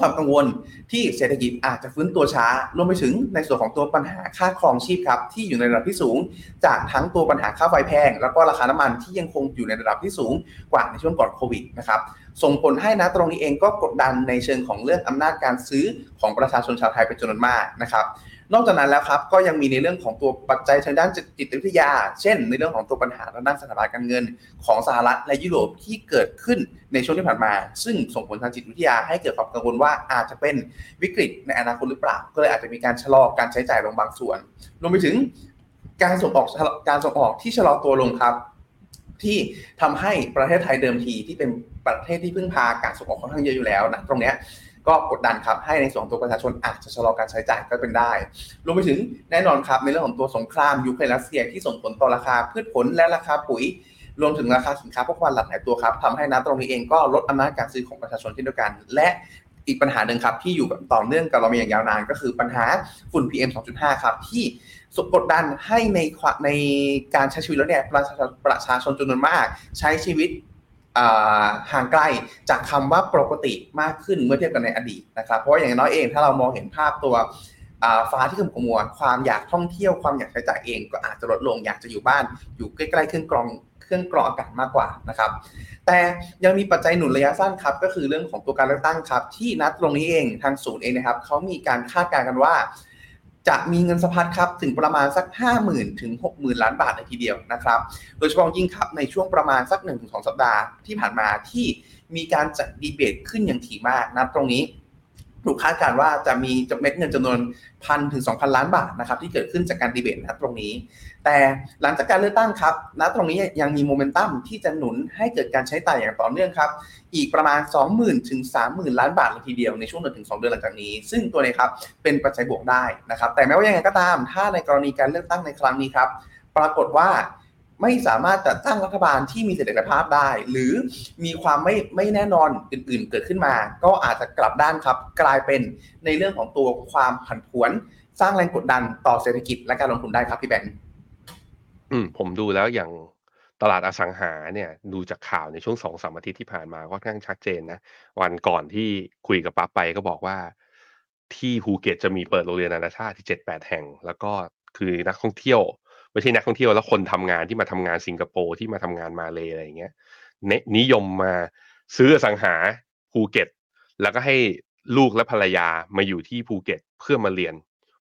[0.00, 0.46] ความกังวล
[0.92, 6.16] ที่เศรษฐกิจอาจจะฟื้นตัวช้ารวมไปถึงในส่วนของตัวปัญหาค่าครองชีพครับที่อยู่ในระดับที่สูง
[6.64, 10.32] จากทั้งตัวปัญหาค่าไฟแพง แล้วก็ราคาน้ำมันที่ยังคงอยู่ในระดับที่สูง
[10.72, 12.00] กว่าในช่วงก่อนโควิดนะครับ
[12.42, 15.84] ส่งผลให้นะตรงนี้เองก็กดดันในเชิงของเรื่องอำนาจการซื้อ
[16.20, 18.06] ของประชาชนชาวไทยเป็นจำนวนมากนะครับ
[18.54, 24.24] นอกจากนั้นแล้วครับก็ยังมีในเรื่องของตัวปัจจัยทางด้านจิตวิทยา เช่น ในเรื่องของตัวปัญหาทางด้านสถาบันการเงิน
[24.66, 26.58] ของสหรัฐและยุโรปที่เกิดขึ้น
[26.92, 27.52] ในช่วงที่ผ่านมา
[27.84, 30.56] ซึ่งส่งผลทางจิตวิทยาให้เกิดความกังวลว่าอาจจะเป็น
[31.02, 34.38] วิกฤตในอนาคตหรือเปล่า ก็เลยอาจจะมีการชะลอการใช้จ่ายลงบางส่วน
[34.80, 35.16] รวมไปถึง
[36.02, 36.46] การส่งออก
[36.88, 38.34] การส่งออกที่ชะลอตัวลงครับ
[39.24, 39.36] ที่
[39.80, 41.50] ทำให้ประเทศไทยเดิมทีที่เป็น
[41.86, 44.34] ประเทศที่พึ่งพาการส่งออกค่อนข้างเยอะอยู่แล้วนะตรงเนี้ย
[44.88, 48.12] ก็กดดันครับให้ในส่วนตัวประชาชนอาจจะชะลอการใช้จ่ายก็เป็นได้
[48.64, 48.98] รวมไปถึง
[49.30, 53.64] แน่นอนครับในเรื่องของตัวสงครามยูเครนรัสเซียที่ส่งผลต่อราคาพืชผลและราคาปุ๋ย
[54.20, 59.08] รวมถึงราคาสินค้าพวกวันหลากหลายตัวครับทำให้น้ำตรงนี้เองก็ลดอำนาจการซื้อของประชาชนเช่นเดียวกัน และ
[59.66, 62.64] อีกปัญหาหนึ่งครับที่อยู่แบบต่อเนื่องกับเรามาอย่างยาวนานก็คือปัญหา
[63.12, 64.42] ฝุ่น PM 2.5 ครับ ที่
[64.96, 65.98] สกดดันให้ใน
[66.44, 66.50] ใน
[67.14, 68.14] การใช้ชีวิตแล้วเนี่ยประชา
[68.46, 69.44] ประชาชนจำนวนมาก
[69.78, 70.30] ใช้ชีวิต
[71.72, 72.02] ห่างไกล
[72.50, 77.14] จากคำว่าปกติมากขึ้นเมื่อเทียบกันในอดีตนะครับ เพราะอย่างน้อยเองถ้าเรามองเห็นภาพตัว
[78.10, 82.24] ฟ้าที่ขมุกมัวความอยากท่องเที่ยวความอยากใช้จ่ายเองก็อาจจะลดลงอยากจะอยู่บ้าน
[82.56, 83.46] อยู่ใกล้ๆเครื่องกรอง
[83.82, 85.30] เครื่องกรองอากาศมากกว่านะครับ
[85.86, 85.98] แต่
[86.44, 92.54] ยังมีปัจจัยหนุนระยะสั้นครับ ก็คือเรื่องของตัวการเลือกตั้งครับ ที่นัดตรงนี้เองทางศูนย์เองนะครับเขามีการคาดการณ์กันว่า
[93.48, 95.26] จะมีเงินสะพัดครับถึงประมาณสัก
[95.62, 97.80] 50,000 ถึง 60,000 ล้านบาทในทีเดียวนะครับ
[98.18, 101.66] โดยเฉพาะยิ่งครับในช่วงประมาณสัก 1-2 สัปดาห์ที่ผ่านมาที่
[102.16, 104.62] มีการจัดดีเบตขึ้นอย่างถี่มากนะตรงนี้
[105.44, 107.38] ถูกคาดการว่าจะมีจเม็ดเงินจำนวน
[107.84, 110.72] พันถึงสองพันล้านบาทนะครับที่เกิดขึ้นจากการดีเบตนะตรงนี้
[111.24, 111.36] แต่
[111.82, 116.70] หลังจากการเลือกตั้งครับณตรงนี้ยังมีโมเมนตัมที่จะหนุนให้เกิดการใช้จ่ายอย่างต่อเนื่องครับ
[117.14, 117.60] อีกประมาณ
[117.94, 121.70] 20,000ถึง30,000 ล้านบาทเลยทีเดียวในช่วงเดือนถึง2เดือนหลังจากนี้ ซึ่งตัวนี้ครับ
[122.02, 126.08] เป็นปัจจัยบวกได้นะครับแต่แม้ว่ายังไงก็ตาม ถ้าในกรณีการเลือกตั้งในครั้งนี้ครับ
[126.56, 127.08] ปรากฏว่า
[127.82, 130.72] ไม่สามารถจัดตั้งรัฐบาลที่มีเสถียรภาพได้ หรือ
[131.24, 133.54] มีความไม่ไม่แน่นอนอื่น ๆ เกิดขึ้นมา
[133.84, 135.60] ก็อาจจะกลับด้านครับ กลายเป็น
[136.04, 137.70] ในเรื่องของตัวความผันผวน
[138.20, 140.72] สร้างแรงกดดันต่อเศรษฐกิจและการลงทุนได้ครับพี่แบงค์
[141.92, 142.90] อืมผมดูแล้วอย่าง
[143.62, 147.78] ตลาดอสังหาเนี่ยดูจากข่าวในช่วงสองสามอาทิตย์ที่ผ่านมาก็ค่อนข้างชัดเจนนะ
[148.20, 148.88] วันก่อนที่
[149.28, 150.38] คุยกับปั๊บไปก็บอกว่า
[151.36, 154.32] ที่ภูเก็ตจะมีเปิดโรงเรียนนานาชาติที่เจ็ดแปดแห่ง แล้วก็
[154.76, 155.60] คือนักท่องเที่ยว
[156.12, 159.92] ไม่ใช่นักท่องเที่ยวแล้วคนทำงานที่มาทำงานสิงคโปร์ที่มาทำงานมาเลย์อะไรอย่างเงี้ย
[160.76, 161.34] นิยมมา
[161.96, 162.54] ซื้ออสังหา
[163.12, 163.48] ภูเก็ต
[164.02, 164.36] แล้วก็ให้
[164.96, 167.54] ลูกและภรรยามาอยู่ที่ภูเก็ตเพื่อมาเรียน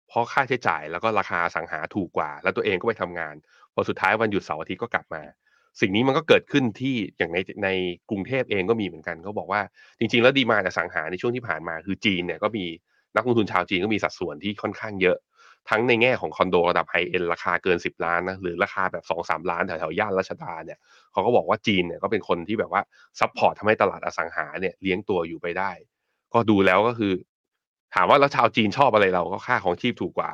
[0.07, 3.35] เพราะค่าใช้จ่ายแล้วก็ราคาอสังหาถูกกว่า แล้วตัวเองก็ไปทำงาน
[3.73, 5.23] พอสุดท้ายวันหยุดเสาร์อาทิตย์ก็กลับมา
[5.81, 7.69] สิ่งนี้มันก็เกิดขึ้นที่อย่างในใน
[8.09, 9.61] กรุงเทพเองก็มีเหมือนกันเขาบอกว่า
[9.99, 12.65] จริง ๆ แล้ว demand จากอสังหาในช่วงที่ผ่านมาคือจีนเนี่ยก็มี
[13.15, 15.17] นักลงทุนชาวจีนก็มีสัดส่วนที่ค่อนข้างเยอะ
[15.69, 20.79] ทั้งในแง่ของคอนโดระดับ high-end ราคาเกิน 10 ล้านนะหรือราคาแบบ 2-3 ล้านแถวๆย่านรัชดาเนี่ย
[21.11, 22.81] เขาก็บอกว่าจีนเนี่ยก็เป็นคนที่แบบว่า
[23.19, 25.71] support ทำให้ตลาดอสังหาเนี่ยเลี้ยงตัวอยู่ไปได้
[26.33, 27.13] ก็ดูแล้วก็คือ
[27.95, 30.31] ถามว่าแล้วชาวจีนชอบอะไรเราก็ค่าครองชีพถูกกว่า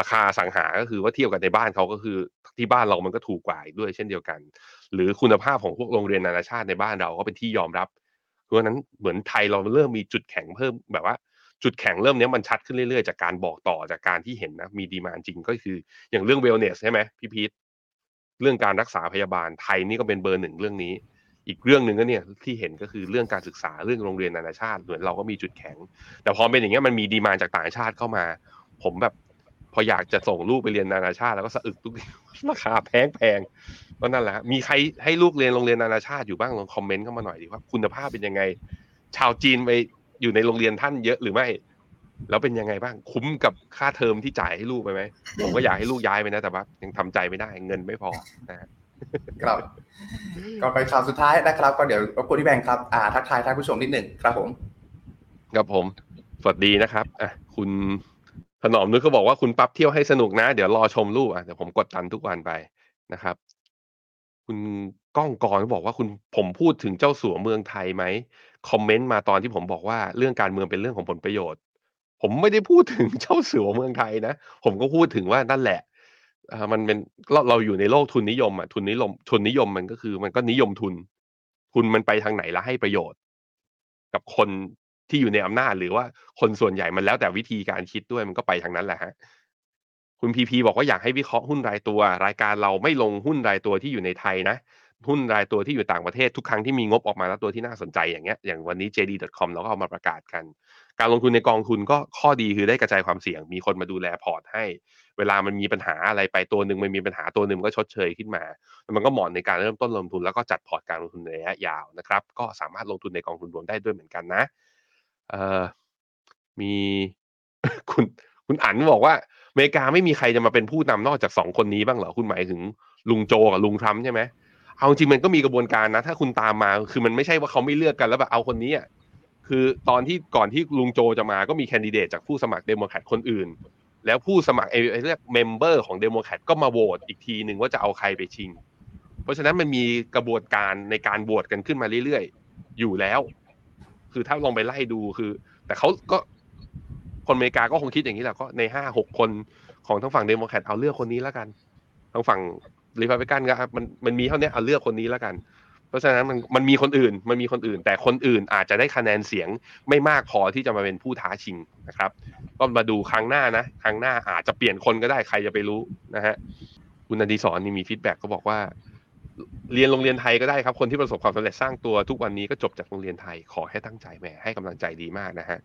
[0.00, 2.16] ราคาสังหาก็คือว่าเทียบกันในบ้านเขาก็คือ
[2.58, 4.40] ที่บ้านเรามันก็ถูกกว่าด้วยเช่นเดียวกัน
[4.94, 7.88] หรือคุณภาพของพวกโรงเรียนนานาชาติในบ้านเราก็เป็นที่ยอมรับ
[8.44, 11.16] เพราะนั้นเหมือนไทยเราเริ่มมีจุดแข็งเพิ่มแบบว่า
[11.64, 15.76] จุดแข็งเริ่มเนี้ยมันชัดขึ้นเรื่อยๆ จากการบอกต่อจากการที่เห็นนะ มีดีมาจริงก็คือ
[16.10, 17.50] อย่างเรื่องเวลเนสใช่ไหมพี่พีท
[18.42, 20.92] เรื่องการรักษาพยาบาลไทยนี่ก็เป็นเบอร์หนึ่งเรื่องนี้
[21.48, 25.76] อีกเรื่องหนึ่งก็เนี่ยที่เห็นก็คือเรื่องการศึกษาเรื่องโรงเรียนนานาชาติเหมือนเราก็มีจุดแข็ง
[26.22, 28.24] แต่พอเป็นอย่างเงี้ยมันมีดีมาจากต่างชาติเข้ามา
[28.82, 29.14] ผมแบบ
[29.74, 31.92] พออยากจะส่งลูกไปเรียนนานาชาติ แล้วก็สะอึกทุก
[32.50, 33.38] ราคาแพงแพง
[34.00, 38.42] ก็นั่นแหละมีใครให้ลูกเรียนโรงเรียนนานาชาติอยู่บ้างลองคอมเมนต์เข้ามาหน่อยดีว่าคุณภาพเป็นยังไง
[39.16, 39.70] ชาวจีนไป
[40.22, 41.46] อยู่ในโรงเรียนท่านเยอะหรือไม่
[42.30, 45.02] แล้วเป็นยังไงบ้าง คุ้มกับค่าเทอมที่จ่ายให้ลูกไปไหม
[45.42, 48.10] ผมก็อยากให้ลูกย้ายไปนะแต่ว่ายังทำใจไม่ได้เงินไม่พอ
[48.50, 48.62] นะค
[49.48, 49.58] รับ
[50.62, 54.48] ก็ไปข่าวสุดท้ายนะครับ ก็เดี๋ยวรบกวนที่แบงค์ครับอ่าทักทายท่านผู้ชมนิดหนึ่งครับผม
[55.54, 55.84] ครับผม
[56.42, 57.70] สวัสดีนะครับอะคุณ
[58.62, 62.50] ถนอมนึกเขาบอกว่าคุณปั๊บเที่ยวให้สนุกนะ เดี๋ยวรอชมรูปอะเดี๋ยวผมกดตันทุกวันไป
[63.12, 63.36] นะครับ
[64.46, 64.58] คุณ
[65.16, 68.04] ก้องกรบอกว่าคุณผมพูดถึงเจ้าสัวเมืองไทยไหม
[68.70, 71.60] คอมเมนต์มาตอนที่ผมบอกว่าเรื่องการเมืองเป็นเรื่องของผลประโยชน์
[72.22, 74.34] ผมไม่ได้พูดถึงเจ้าสัวเมืองไทยนะ
[74.64, 75.80] ผมก็พูดถึงว่านั่นแหละ
[76.72, 76.98] มันเป็น
[77.32, 80.94] เราเราอยู่ในโลกทุนนิยมอะทุนนิยมทุนนิยมมันก็คือ มันก็นิยมทุน
[81.74, 83.18] ทุนมันไปทางไหนแล้วให้ประโยชน์
[84.14, 84.48] กับคน
[85.10, 86.04] ที่อยู่ในอำนาจหรือว่า
[86.40, 89.12] คนส่วนใหญ่มันแล้วแต่วิธีการคิดด้วยมันก็ไปทางนั้นแหละฮะ
[90.20, 94.56] คุณพีพีบอกว่าอยากให้วิเคราะห์หุ้นรายตัว รายการเราไม่ลงหุ้นรายตัวที่อยู่ในไทยนะ
[95.08, 100.44] หุ้นรายตัวที่อยู่ต่างประเทศทุกครั้งที่มีงบออกมาแล้วตัวที่น่าสนใจอย่างเงี้ยอย่างวันนี้ JD.com เราก็เอามาประกาศกัน
[101.00, 104.64] การลงทุนในกองทุนก็ข้อดีคือได้กระจายความเสี่ยง มีคนมาดูแลพอร์ตให้
[105.18, 108.44] เวลามันมีปัญหาอะไรไปตัวหนึ่งมันมีปัญหาตัวหนึ่งก็ชดเชยขึ้นมา
[108.96, 114.42] มันก็เหมาะในการเริ่มต้นลงทุนแล้วก็จัดพอร์ตการลงทุนในระยะยาวนะครับก็สามารถลงทุนในกองทุนรวมได้ด้วยเหมือนกันนะ
[115.30, 115.62] เออ
[116.60, 116.74] มี
[117.90, 118.04] คุณ
[118.46, 119.14] คุณอั๋นบอกว่า
[119.50, 122.60] อเมริกาไม่มีใครจะมาเป็นผู้นำนอกจากสองคนนี้บ้างเหรอคุณหมายถึง
[123.10, 124.20] ลุงโจกับลุงทรัมป์ใช่ไหม
[124.78, 128.86] เอาจริงมันก็มีกระบวนการนะ ถ้าคุณตามมาคือมันไม่ใช่ว่าเขาไม่เลือกกันแล้วแบบเอาคนนี้อะ
[129.48, 133.48] คือตอนที่ก่อนที่ลุงโจจะมาก็มีแคนดิเดตจากผู้สมัครเดโมแครตคนอื่น
[134.06, 138.50] แล้วผู้สมัครไอ้เรียก member ของเดโมแครตก็มาโหวตอีกทีหนึ่งว่าจะเอาใครไปชิง
[139.22, 143.20] เพราะฉะนั้นมันมีกระบวนการในการโหวตกันขึ้นมาเรื่อยๆ อยู่แล้ว
[144.12, 145.30] คือถ้าลองไปไล่ดูคือ
[145.66, 146.18] แต่เขาก็
[147.26, 149.30] คนอเมริกาก็คงคิดอย่างนี้แหละก็ในห้าหกคน
[149.86, 151.46] ของทั้งฝั่งเดโมแครตเอาเลือกคนนี้แล้วกัน
[152.12, 152.40] ทางฝั่ง
[153.00, 155.34] รีพับลิกันก็มันมันมีเท่านี้เอาเลือกคนนี้แล้วกัน
[155.88, 159.48] เพราะฉะนั้นมันมันมีคนอื่นมันมีคนอื่น แต่คนอื่นอาจจะได้คะแนนเสียง
[159.88, 161.56] ไม่มากพอที่จะมาเป็นผู้ท้าชิง
[161.88, 162.10] นะครับ
[162.58, 165.80] ก็มาดูครั้งหน้านะครั้งหน้าอาจจะเปลี่ยนคนก็ได้ใครจะไปรู้
[166.16, 166.34] นะฮะ
[167.08, 168.58] คุณอดีศรนี่มี feedback ก็บอกว่า
[169.74, 175.58] เรียนโรงเรียนไทยก็ได้ครับ คนที่ประสบความสำเร็จสร้างตัวทุกวันนี้ก็จบจากโรงเรียนไทย ขอให้ตั้งใจแหมให้กำลังใจดีมากนะฮะ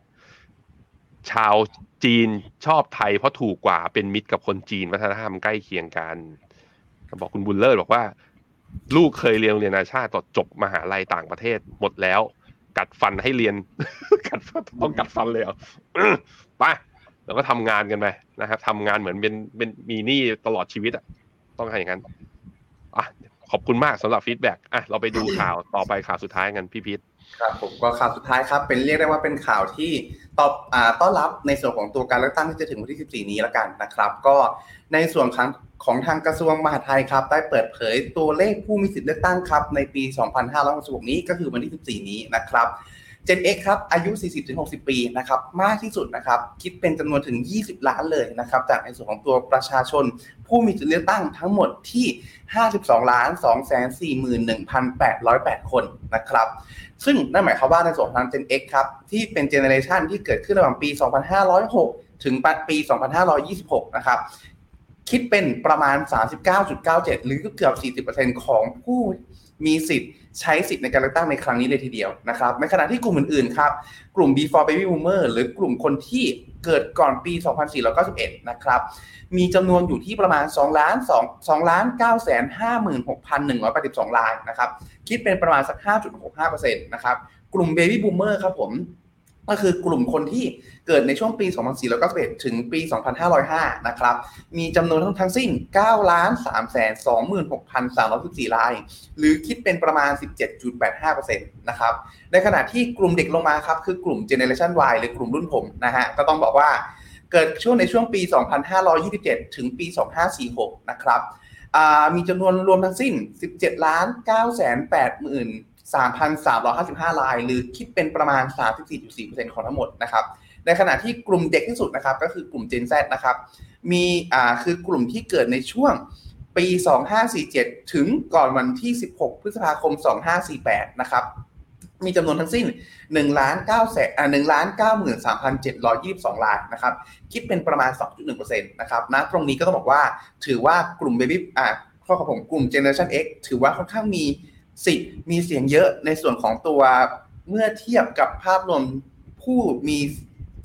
[1.32, 1.56] ชาว
[2.04, 2.30] จีน
[2.66, 6.18] ชอบไทยเพราะถูกกว่าเป็นมิตรกับคนจีนวัฒนธรรมใกล้เคียงกัน
[7.20, 8.04] บอกคุณบุญเลิศบอกว่า
[8.96, 12.22] ลูกเคยเรียนโรงเรียนนานาชาติต่อจบมหาลัยต่างประเทศหมดแล้ว
[12.78, 13.56] กัดฟันให้เรียน
[14.28, 15.56] กัดฟันต้องกัดฟันเลยเหรอ
[16.60, 16.64] ไป
[17.26, 18.08] แล้วก็ทำงานกันไป
[18.42, 21.04] นะครับทำงานเหมือนเป็นเป็นมีหนี้ตลอดชีวิตอะ
[21.60, 22.02] ต้องให้อย่างนั้น
[22.98, 23.06] อะ
[23.52, 27.00] ขอบคุณมากสำหรับ feedback อะเราไปดูข่าวต่อไปข่าวสุดท้ายกันพี่พีท
[27.40, 29.92] ครับผมก็ข่าวสุดท้ายครับ เป็นเรียกได้ว่าเป็นข่าวที่
[30.40, 34.38] ตอบอ่าต้อนรับในส่วนของตัวการเลือกตั้งที่จะถึงวันที่ 14 นี้แล้วกันนะครับ ก็
[34.94, 35.50] ในส่วนของ
[35.86, 40.04] ของทางกระทรวงมหาดไทยครับ ได้เปิดเผยตัวเลขผู้มีสิทธิเลือกตั้งครับในปี
[40.56, 42.68] 2566 นี้ก็คือวันที่ 14 นี้นะครับ
[43.28, 44.12] Gen X ครับอายุ
[44.50, 50.04] 40-60 ปีนะครับมากที่สุดนะครับคิดเป็นจำนวนถึง 20 ล้านเลยนะครับจากในส่วนของตัวประชาชน
[50.48, 52.08] ผู้มีสิทธิเลือกตั้งทั้งหมดที่
[52.58, 53.30] 52 ล้าน
[54.90, 55.84] 241,808 คน
[56.16, 56.48] นะครับ
[57.06, 60.90] ซึ่งนั่นหมายความว่าในส่วนของ Gen X ครับที่เป็นเจเนเรชันที่เกิดขึ้นระหว่างปี
[61.56, 62.36] 2506 ถึง
[62.70, 62.78] ปี
[63.38, 64.20] 2526 นะครับ
[65.10, 65.98] คิดเป็นประมาณ
[66.62, 67.74] 39.97 หรือเกือบ
[68.08, 69.02] 40%ของผู้
[69.66, 73.72] มีสิทธิ์ใช้สิทธิ์ในการเลือกตั้งในครั้งนี้เลยทีเดียวนะครับ ในขณะที่กลุ่มอื่นๆครับ
[74.16, 76.26] กลุ่ม before baby boomer หรือกลุ่มคนที่
[76.66, 77.34] เกิดก่อนปี
[77.92, 78.82] 2491 นะครับ
[79.38, 82.44] มีจำนวนอยู่ที่ประมาณ2ล้าน2 2ล้าน9แสน
[83.30, 84.70] 56,182รายนะครับ
[85.08, 85.78] คิดเป็นประมาณสัก
[86.36, 87.16] 5.65%นะครับ
[87.54, 88.72] กลุ่ม baby boomer ครับผม
[89.50, 90.46] ก็คือกลุ่มคนที่
[90.88, 91.46] เกิดในช่วงปี
[91.96, 92.80] 2491 ถึงปี
[93.34, 94.16] 2505 นะครับ
[94.58, 96.92] มีจำนวนทั้งทั้งสิ้น 9 ล้าน3แสน
[97.74, 98.74] 26,314ราย
[99.18, 100.12] หรือคิดเป็นประมาณ
[100.70, 101.38] 17.85%
[101.70, 101.94] นะครับ
[102.32, 106.70] ในขณะที่กลุ่มเด็กลงมาครับ คือกลุ่ม Generation Y หรือกลุ่มรุ่นผมนะฮะ ก็ต้องบอกว่า
[107.32, 108.22] เกิดช่วงในช่วงปี
[108.90, 109.86] 2527 ถึงปี
[110.38, 111.22] 2546 นะครับ
[112.16, 113.14] มีจำนวนรวมทั้งสิ้น
[113.50, 115.48] 17ล้าน9แสน8หมื่น
[115.96, 118.44] 3,355ราย หรือคิดเป็นประมาณ
[118.98, 120.26] 34.4%ของทั้งหมดนะครับ
[120.66, 123.36] ในขณะที่กลุ่มเด็กที่สุดนะครับ ก็คือกลุ่ม Gen Z นะครับ
[123.92, 125.94] มีอ่าคือกลุ่มที่เกิดในช่วง
[126.58, 126.66] ปี
[127.30, 129.94] 2547 ถึงก่อนวันที่ 16 พฤษภาคม
[130.48, 131.24] 2548 นะครับ
[132.06, 132.66] มีจำนวนทั้งสิ้น
[133.02, 134.66] 1ล้าน9แสนอ่า1ล้าน
[135.56, 136.94] 93,722รายนะครับ
[137.32, 137.92] คิดเป็นประมาณ
[138.30, 140.02] 2.1%นะครับณตรงนี้ก็ต้องบอกว่า
[140.46, 141.68] ถือว่ากลุ่ม Baby อ่า
[142.06, 144.26] ข้อของผมกลุ่ม Generation X ถือว่าค่อนข้างมี
[144.86, 146.82] สิทธิ์มีเสียงเยอะในส่วนของตัว
[147.50, 148.84] เมื่อเทียบกับภาพรวม
[149.44, 149.98] ผู้มี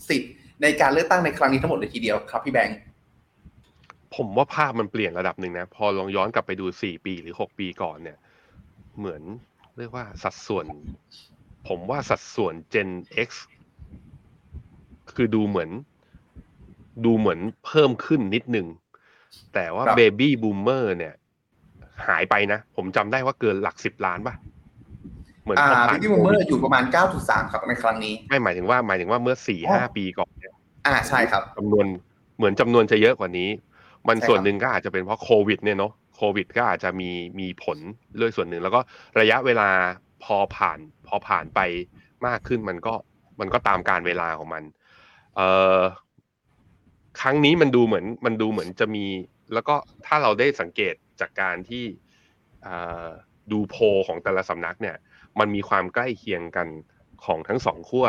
[0.09, 0.33] สิทธิ์
[0.63, 2.79] ในการเลือกตั้งในครั้งนี้ทั้งหมดเลยทีเดียวครับพี่แบงค์
[4.17, 8.19] ผมว่าภาพมันเปลี่ยนระดับหนึ่งนะ พอลองย้อนกลับไปดูสี่ปีหรือหกปีก่อนเนี่ย
[8.99, 9.23] เหมือน
[9.79, 10.67] เรียกว่าสัดส่วน
[11.69, 12.91] ผมว่าสัดส่วน Gen
[13.27, 13.31] X
[15.15, 15.71] คือดูเหมือน
[17.05, 18.67] ดูเหมือนเพิ่มขึ้นนิดนึง
[19.55, 21.15] แต่ว่าครับ Baby Boomer เนี่ย
[22.09, 24.35] หายไปนะ ผมจำได้ว่าเกินหลักสิบล้านป่ะ
[25.43, 26.85] เหมือนอ่าพอผ่าน Baby Boomer อยู่ประมาณ
[27.19, 30.55] 9.3ครับในครั้งนี้ไม่หมายถึงว่าหมายถึงว่าเมื่อสี่อ๋อห้าปีก่อนเนี่ย
[30.87, 31.87] อ่าใช่ครับจำนวน
[32.37, 33.49] เหมือนจำนวนจะเยอะกว่านี้
[34.09, 37.79] มันใช่ครับส่วนหนึ่งก็อาจจะเป็นเพราะโควิดเนี่ยเนาะโควิดก็อาจจะมีมีผล
[38.21, 38.81] ด้วยส่วนหนึ่ง แล้วก็
[39.21, 39.69] ระยะเวลา
[40.25, 41.61] พอผ่าน พอผ่านไป
[42.27, 42.95] มากขึ้นมันก็
[43.41, 44.63] มันก็ตามกาลเวลาของมัน
[45.37, 45.81] เอ่อ
[47.21, 49.05] ครั้งนี้มันดูเหมือน มันดูเหมือนจะมี
[49.53, 49.75] แล้วก็
[50.07, 51.85] ถ้าเราได้สังเกตจากการที่
[53.53, 53.77] ดูโพ
[54.07, 54.97] ของแต่ละสำนักเนี่ย
[55.39, 56.69] มันมีความใกล้เคียงกัน
[57.25, 58.07] ของทั้งสองขั้ว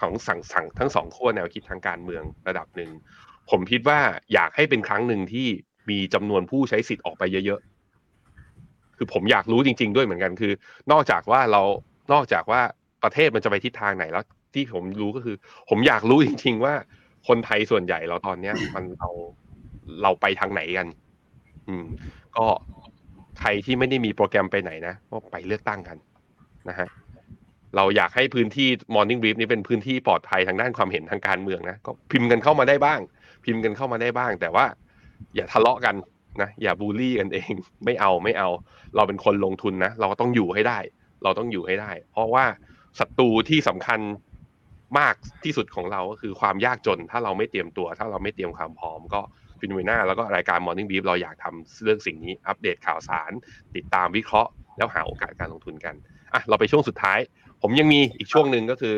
[0.00, 2.90] ของสั่งสั่งทั้งสองขั้วแนวคิดทางการเมืองระดับหนึ่ง
[3.50, 4.00] ผมคิดว่า
[4.34, 5.48] อยากให้เป็นครั้งหนึ่งที่
[5.90, 10.52] มีจำนวนผู้ใช้สิทธิ์ออกไปเยอะๆ คือผมอยากรู้จริง ๆ ด้วยเหมือนกันคือ
[10.92, 11.62] นอกจากว่าเรา
[12.12, 12.60] นอกจากว่า
[13.04, 14.24] ประเทศมันจะไปทิศทางไหนแล้ว
[14.54, 15.36] ที่ผมรู้ก็คือ
[15.70, 16.74] ผมอยากรู้จริง ๆ ว่า
[17.28, 19.10] คนไทยส่วนใหญ่เราตอนเนี้ย มันเรา
[20.02, 20.86] เราไปทางไหนกัน
[21.68, 21.84] อืม
[22.36, 22.46] ก็
[23.40, 25.96] ใครที่ไม่ได้มีโปรแกรมไปไหนนะก็ไปเลือกตั้งกัน
[26.68, 26.88] นะฮะ
[27.76, 33.00] เราอยากให้พื้นที่ Morning Brief นี้เป็นพื้นที่ปลอดภัยทางด้านความเห็นทางการเมืองนะก็พิมพ์กันเข้ามาได้บ้าง
[33.44, 34.64] พิมพ์กันเข้ามาได้บ้าง แต่ว่า
[35.34, 35.94] อย่าทะเลาะกัน
[36.42, 37.52] นะอย่าบูลลี่กันเอง
[37.84, 38.48] ไม่เอาไม่เอา
[38.96, 40.78] เราเป็นคนลงทุนนะเราก็ต้องอยู่ให้ได้
[41.22, 42.44] เราต้องอยู่ให้ได้ เพราะว่า
[42.98, 44.00] ศัตรูที่สำคัญ
[44.98, 45.14] มาก
[45.44, 49.20] ที่สุดของเราก็คือความยากจน ถ้าเราไม่เตรียมตัว ถ้าเราไม่เตรียมความพร้อมก็
[49.60, 53.30] ฟินเวน่าแล้วก็รายการ Morning Brief เราอยากทำเรื่องสิ่งนี้อัปเดตข่าวสาร
[53.76, 55.94] ติดตามวิเคราะห์แล้วหาโอกาสการลงทุนกัน
[56.34, 57.18] อะเราไปช่วงสุดท้าย
[57.62, 58.96] ผมยังมีอีกช่วงหนึ่งก็คือ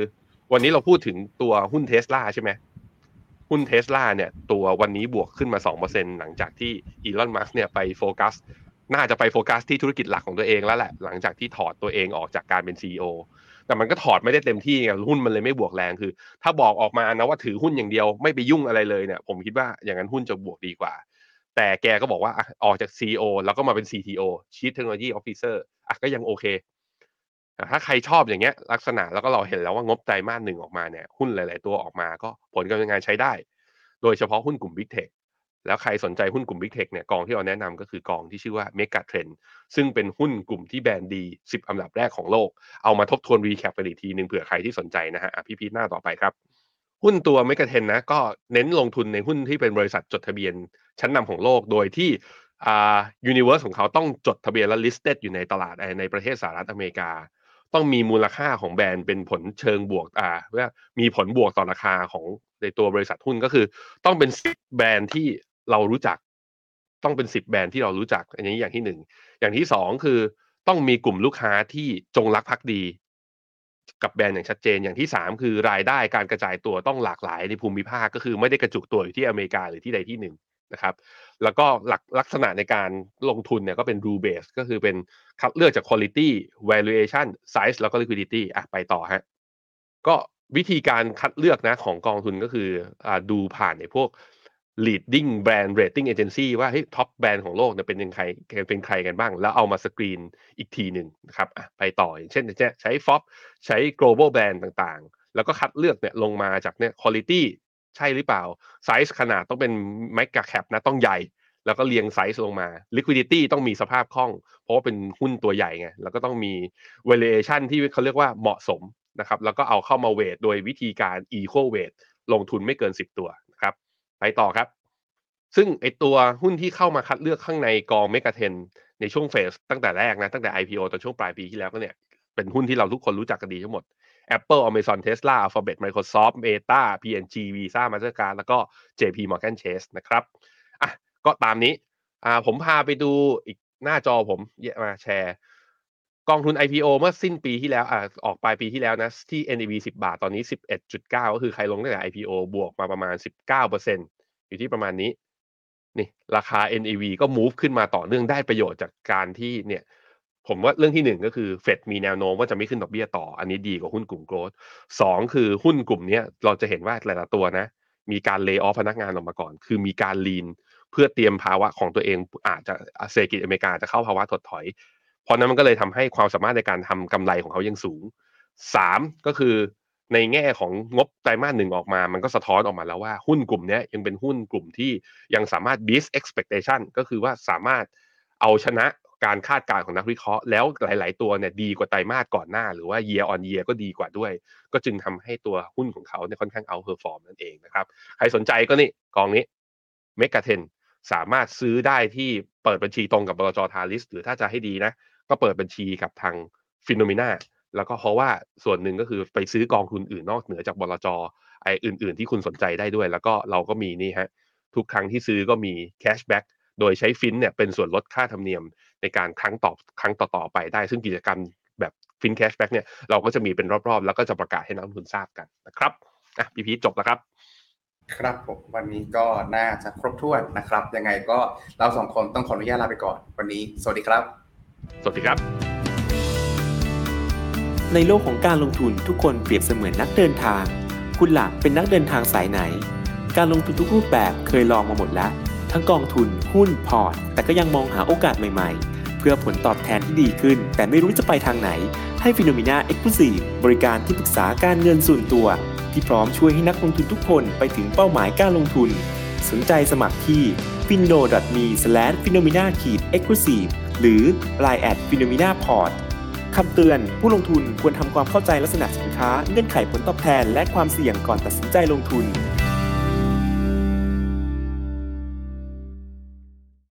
[0.53, 2.51] วันนี้เราพูดถึงตัวหุ้นเทสลาใช่ไหม
[3.51, 6.73] หุ้นเทสลาเนี่ยตัววันนี้บวกขึ้นมา 2%หลังจากที่
[7.05, 8.35] อีลอนมัสเนี่ยไปโฟกัส
[8.95, 13.05] น่าจะไปโฟกัสที่ธุรกิจหลักของตัวเองแล้วแหละ หลังจากที่ถอดตัวเองออกจากการเป็น CEO
[13.67, 20.93] แต่มันก็ถอดไม่ได้เต็มที่ไงหุ้นมันเลยไม่บวกแรงคือ ถ้าบอกออกมานะว่าถือหุ้นอย่างเดียวไม่ไปยุ่งอะไรเลยเนี่ย ผมคิดว่าอย่างนั้นหุ้นจะบวกดีกว่า
[21.57, 22.33] แต่แกก็บอกว่า
[22.65, 24.23] ออกจาก CEO แล้วก็มาเป็น CTO
[24.55, 25.57] Chief Technology Officer
[25.89, 26.45] อะก็ยังโอเค
[27.71, 33.33] ถ้าใครชอบอย่างเงี้ย ลักษณะแล้วก็เราเห็นแล้วว่างบไตรมาสหนึ่งออกมาเนี่ยหุ้นหลาย ๆ ตัวออกมาก็ผลการดำเนินงานใช้ได้
[34.03, 35.09] โดยเฉพาะหุ้นกลุ่ม Big Tech
[35.67, 39.33] แล้วใครสนใจหุ้นกลุ่ม Big Tech เนี่ยกองที่เราแนะนำก็คือกองที่ชื่อว่า Mega Trend
[39.75, 42.49] ซึ่งเป็นหุ้นกลุ่มที่แบรนด์ดี 10 อันดับแรกของโลก
[42.85, 46.33] เอามาทบทวน recap กันอีกทีหนึ่งเผื่อใครที่สนใจนะฮะพี่พีทหน้าต่อไปครับ
[47.05, 48.21] หุ้นตัว Mega Trend นะก็
[48.53, 50.55] เน้นลงทุนในหุ้นที่เป็นบริษัทจดทะเบียน
[51.01, 52.11] ชั้นนำของโลกโดยที่
[52.67, 52.99] อ่า
[53.33, 57.11] universe ของเขาต้องจดทะเบียนและ listed อยู่ในตลาดในประเทศสหรัฐอเมริกา
[57.75, 62.25] ต้องมีมูลค่าของแบรนด์เป็นผลเชิงบวกอ่าว่ามีผลบวกต่อราคาของ
[62.63, 63.65] ในตัวบริษัทหุ้นก็คือ
[64.05, 65.27] ต้องเป็นสิบแบรนด์ที่
[65.71, 66.19] เรารู้จัก
[67.05, 68.99] ต้องเป็นสิบแบรนด์ที่เรารู้จัก อันนี้อย่างที่หนึ่ง
[69.41, 70.19] อย่างที่สองคือ
[70.69, 72.83] ต้องมีกลุ่มลูกค้าที่จงรักภักดี
[74.03, 80.35] กับแบรนด์อย่างชัดเจนอย่างที่สามคือรายได้การกระจายตัวต้องหลากหลายในภูมิภาคก็คือไม่ได้กระจุกตัวอยู่ที่อเมริกาหรือที่ใดที่หนึ่ง
[80.73, 80.95] นะครับ
[81.43, 82.91] แล้วก็หลักลักษณะในการ
[83.29, 84.97] ลงทุนเนี่ยก็เป็น rule base ก็คือเป็น
[85.41, 86.29] คัดเลือกจาก quality
[86.71, 89.23] valuation size แล้วก็ liquidity อะไปต่อฮะ
[90.07, 90.15] ก็
[90.57, 92.69] วิธีการคัดเลือกนะของกองทุนก็คือ
[93.07, 94.09] อดูผ่านในพวก
[94.87, 98.21] leading brand rating agency ว่าเฮ้ย top brand ของโลกเนี่ยเป็นยังไง
[98.69, 100.21] เป็นใครกันบ้าง แล้วเอามาสกรีน
[100.59, 101.49] อีกทีหนึ่งนะครับ
[101.79, 102.45] ไปต่ออย่างเช่น
[102.83, 103.23] ใช้ Forbes
[103.67, 107.43] ใช้ global brand ต่างๆ แล้วก็คัดเลือกเนี่ยลงมาจากเนี่ย quality
[107.97, 108.43] ใช่หรือเปล่า
[108.85, 109.73] ไซส์ขนาดต้องเป็น
[110.19, 111.19] mega cap นะต้องใหญ่
[111.67, 114.31] แล้วก็เรียงไซส์ลงมา liquidity ต้องมีสภาพคล่อง
[114.63, 116.53] เพราะว่าเป็นหุ้นตัวใหญ่ไงแล้วก็ต้องมี
[117.11, 118.83] valuation ที่เขาเรียกว่าเหมาะสม
[119.21, 121.93] นะครับแล้วก็เอาเข้ามาเวทโดยวิธีการ equal weight
[122.33, 123.29] ลงทุนไม่เกิน 10 ตัว
[124.23, 124.69] ไปต่อครับ
[125.57, 128.53] ซึ่งไอตัวหุ้นที่เข้ามาคัดเลือกข้างในกองเมกะเทน
[129.01, 131.95] ในช่วงเฟสตั้งแต่แรกนะ ตั้งแต่ IPO ตอนช่วงปลายปีที่แล้วก็เนี่ย
[132.35, 133.85] เป็นหุ้นที่เราทุกคนรู้จักกันดีทั้งหมด
[134.37, 138.59] Apple Amazon Tesla Alphabet Microsoft Meta P&G Visa Mastercard แล้วก็
[139.01, 140.23] JP Morgan Chase นะครับ
[140.83, 140.91] อะ
[141.25, 141.73] ก็ตามนี้
[142.25, 143.13] อ่าผมพาไปดู
[143.47, 144.41] อีกหน้าจอผม
[144.83, 145.35] มาแชร์
[146.31, 150.43] กองทุน IPO เมื่อสิ้นปีที่แล้วอ่าออกปลายปีที่แล้วนะ ที่ NAV 10 บาทตอนนี้
[150.79, 153.15] 11.9 ก็คือใครลงตั้งแต่ IPO บวกมาประมาณ
[153.63, 155.11] 19%อยู่ที่ประมาณนี้
[155.99, 159.83] นี่ ราคา NAV ก็ move ขึ้นมาต่อเนื่องได้ประโยชน์จากการที่เนี่ย
[160.49, 164.55] ผมว่าเรื่องที่หนึ่งก็คือเฟดมีแนวโน้มว่าจะไม่ขึ้นดอกเบี้ยต่อ อันนี้ดีกว่าหุ้นกลุ่มโกลด์
[165.01, 167.67] สองคือหุ้นกลุ่มนี้เราจะเห็นว่าหลายๆตัวนะ
[168.13, 170.47] มีการเลิกออฟพนักงานออกมาก่อน คือมีการลีน
[170.93, 172.19] เพื่อเตรียมภาวะของตัวเอง
[172.49, 172.75] อาจจะ
[173.13, 174.65] เศรษฐกิจอเมริกาจะเข้าภาวะถดถอย
[175.25, 178.03] เพราะนั้นมันก็เลยทำให้ความสามารถในการทำกำไรของเขายังสูง
[178.75, 179.55] สามก็คือ
[180.13, 184.93] ในแง่ของงบไตรมาสหนึ่งออกมา มันก็สะท้อนออกมาแล้วว่าหุ้นกลุ่มนี้ยังเป็นหุ้นกลุ่มที่
[185.35, 187.85] ยังสามารถ beat expectation ก็คือว่าสามารถ
[188.41, 188.87] เอาชนะ
[189.25, 194.33] การคาดการณ์ของนักวิเคราะห์แล้วหลาย ๆ ตัวเนี่ยดีกว่าไตรมาสก่อนหน้า หรือว่า year on year ก็ดีกว่าด้วย
[194.73, 199.45] ก็จึงทำให้ตัวหุ้นของเขาเนี่ยค่อนข้าง outperform นั่นเองนะครับ ใครสนใจก็นี่กองนี้
[200.19, 200.61] MEGA TEN
[201.13, 202.31] สามารถซื้อได้ที่
[202.65, 204.93] เปิดบัญชีตรงกับบลจ Talis หรือถ้าจะให้ดีนะ
[205.33, 206.35] ก็เปิดบัญชีกับทาง
[206.87, 207.29] Finnomena
[207.77, 208.29] แล้วก็เพราะว่า
[208.65, 211.07] ส่วนหนึ่งก็คือไปซื้อกองทุนอื่นนอกเหนือจากบลจ
[211.65, 214.29] ไออื่น ๆ ที่คุณสนใจได้ด้วย แล้วก็เราก็มีนี่ฮะ
[214.75, 216.45] ทุกครั้งที่ซื้อก็มี cashback
[216.81, 218.63] โดยใช้ฟินเนี่ยเป็นส่วนลดค่าธรรมเนียม
[219.03, 221.39] ในการครั้งต่อครั้งต่อๆไปได้ ซึ่งกิจกรรม
[221.81, 225.93] แบบฟิน cashback เนี่ยเราก็จะมีเป็นรอบๆ แล้วก็จะประกาศให้นักลงทุนทราบกันนะครับ
[226.39, 227.19] อะพี่พีจบแล้วครับ
[228.17, 229.27] ครับผมวันนี้ก็
[229.57, 231.39] น่าจะครบถ้วนนะครับ ยังไงก็
[231.79, 234.42] เราสองคนต้องขออนุญาตลาไปก่อน วันนี้สวัสดีครับ
[235.03, 235.39] สวัสดีครับ
[237.95, 240.65] ในโลกของการลงทุนทุกคนเปรียบเสมือนนักเดินทาง
[241.19, 242.61] คุณล่ะเป็นนักเดินทางสายไหน
[243.37, 245.31] การลงทุนทุกรูปแบบเคยลองมาหมดแล้ว
[245.73, 251.71] ทั้งกองทุนหุ้นพอร์ต แต่ก็ยังมองหาโอกาสใหม่ๆ เพื่อผลตอบแทนที่ดีขึ้น แต่ไม่รู้จะไปทางไหน
[252.23, 255.47] ให้ Finnomena Exclusive บริการที่ปรึกษาการเงินส่วนตัว
[255.93, 258.91] ที่พร้อมช่วยให้นักลงทุนทุกคนไปถึงเป้าหมายการลงทุน
[259.51, 260.43] สนใจสมัครที่
[260.87, 261.21] f i n o
[261.55, 261.67] m e
[262.25, 262.69] f i n o m i n a e
[263.21, 263.69] x c l u s i v e
[264.01, 264.23] หรือ
[264.65, 265.93] LINE at f i n n o m e n a p o r t
[266.57, 272.25] คำเตือน ผู้ลงทุนควรทำความเข้าใจลักษณะสินค้า เงื่อนไขผลตอบแทน และความเสี่ยงก่อนตัดสินใจลงทุน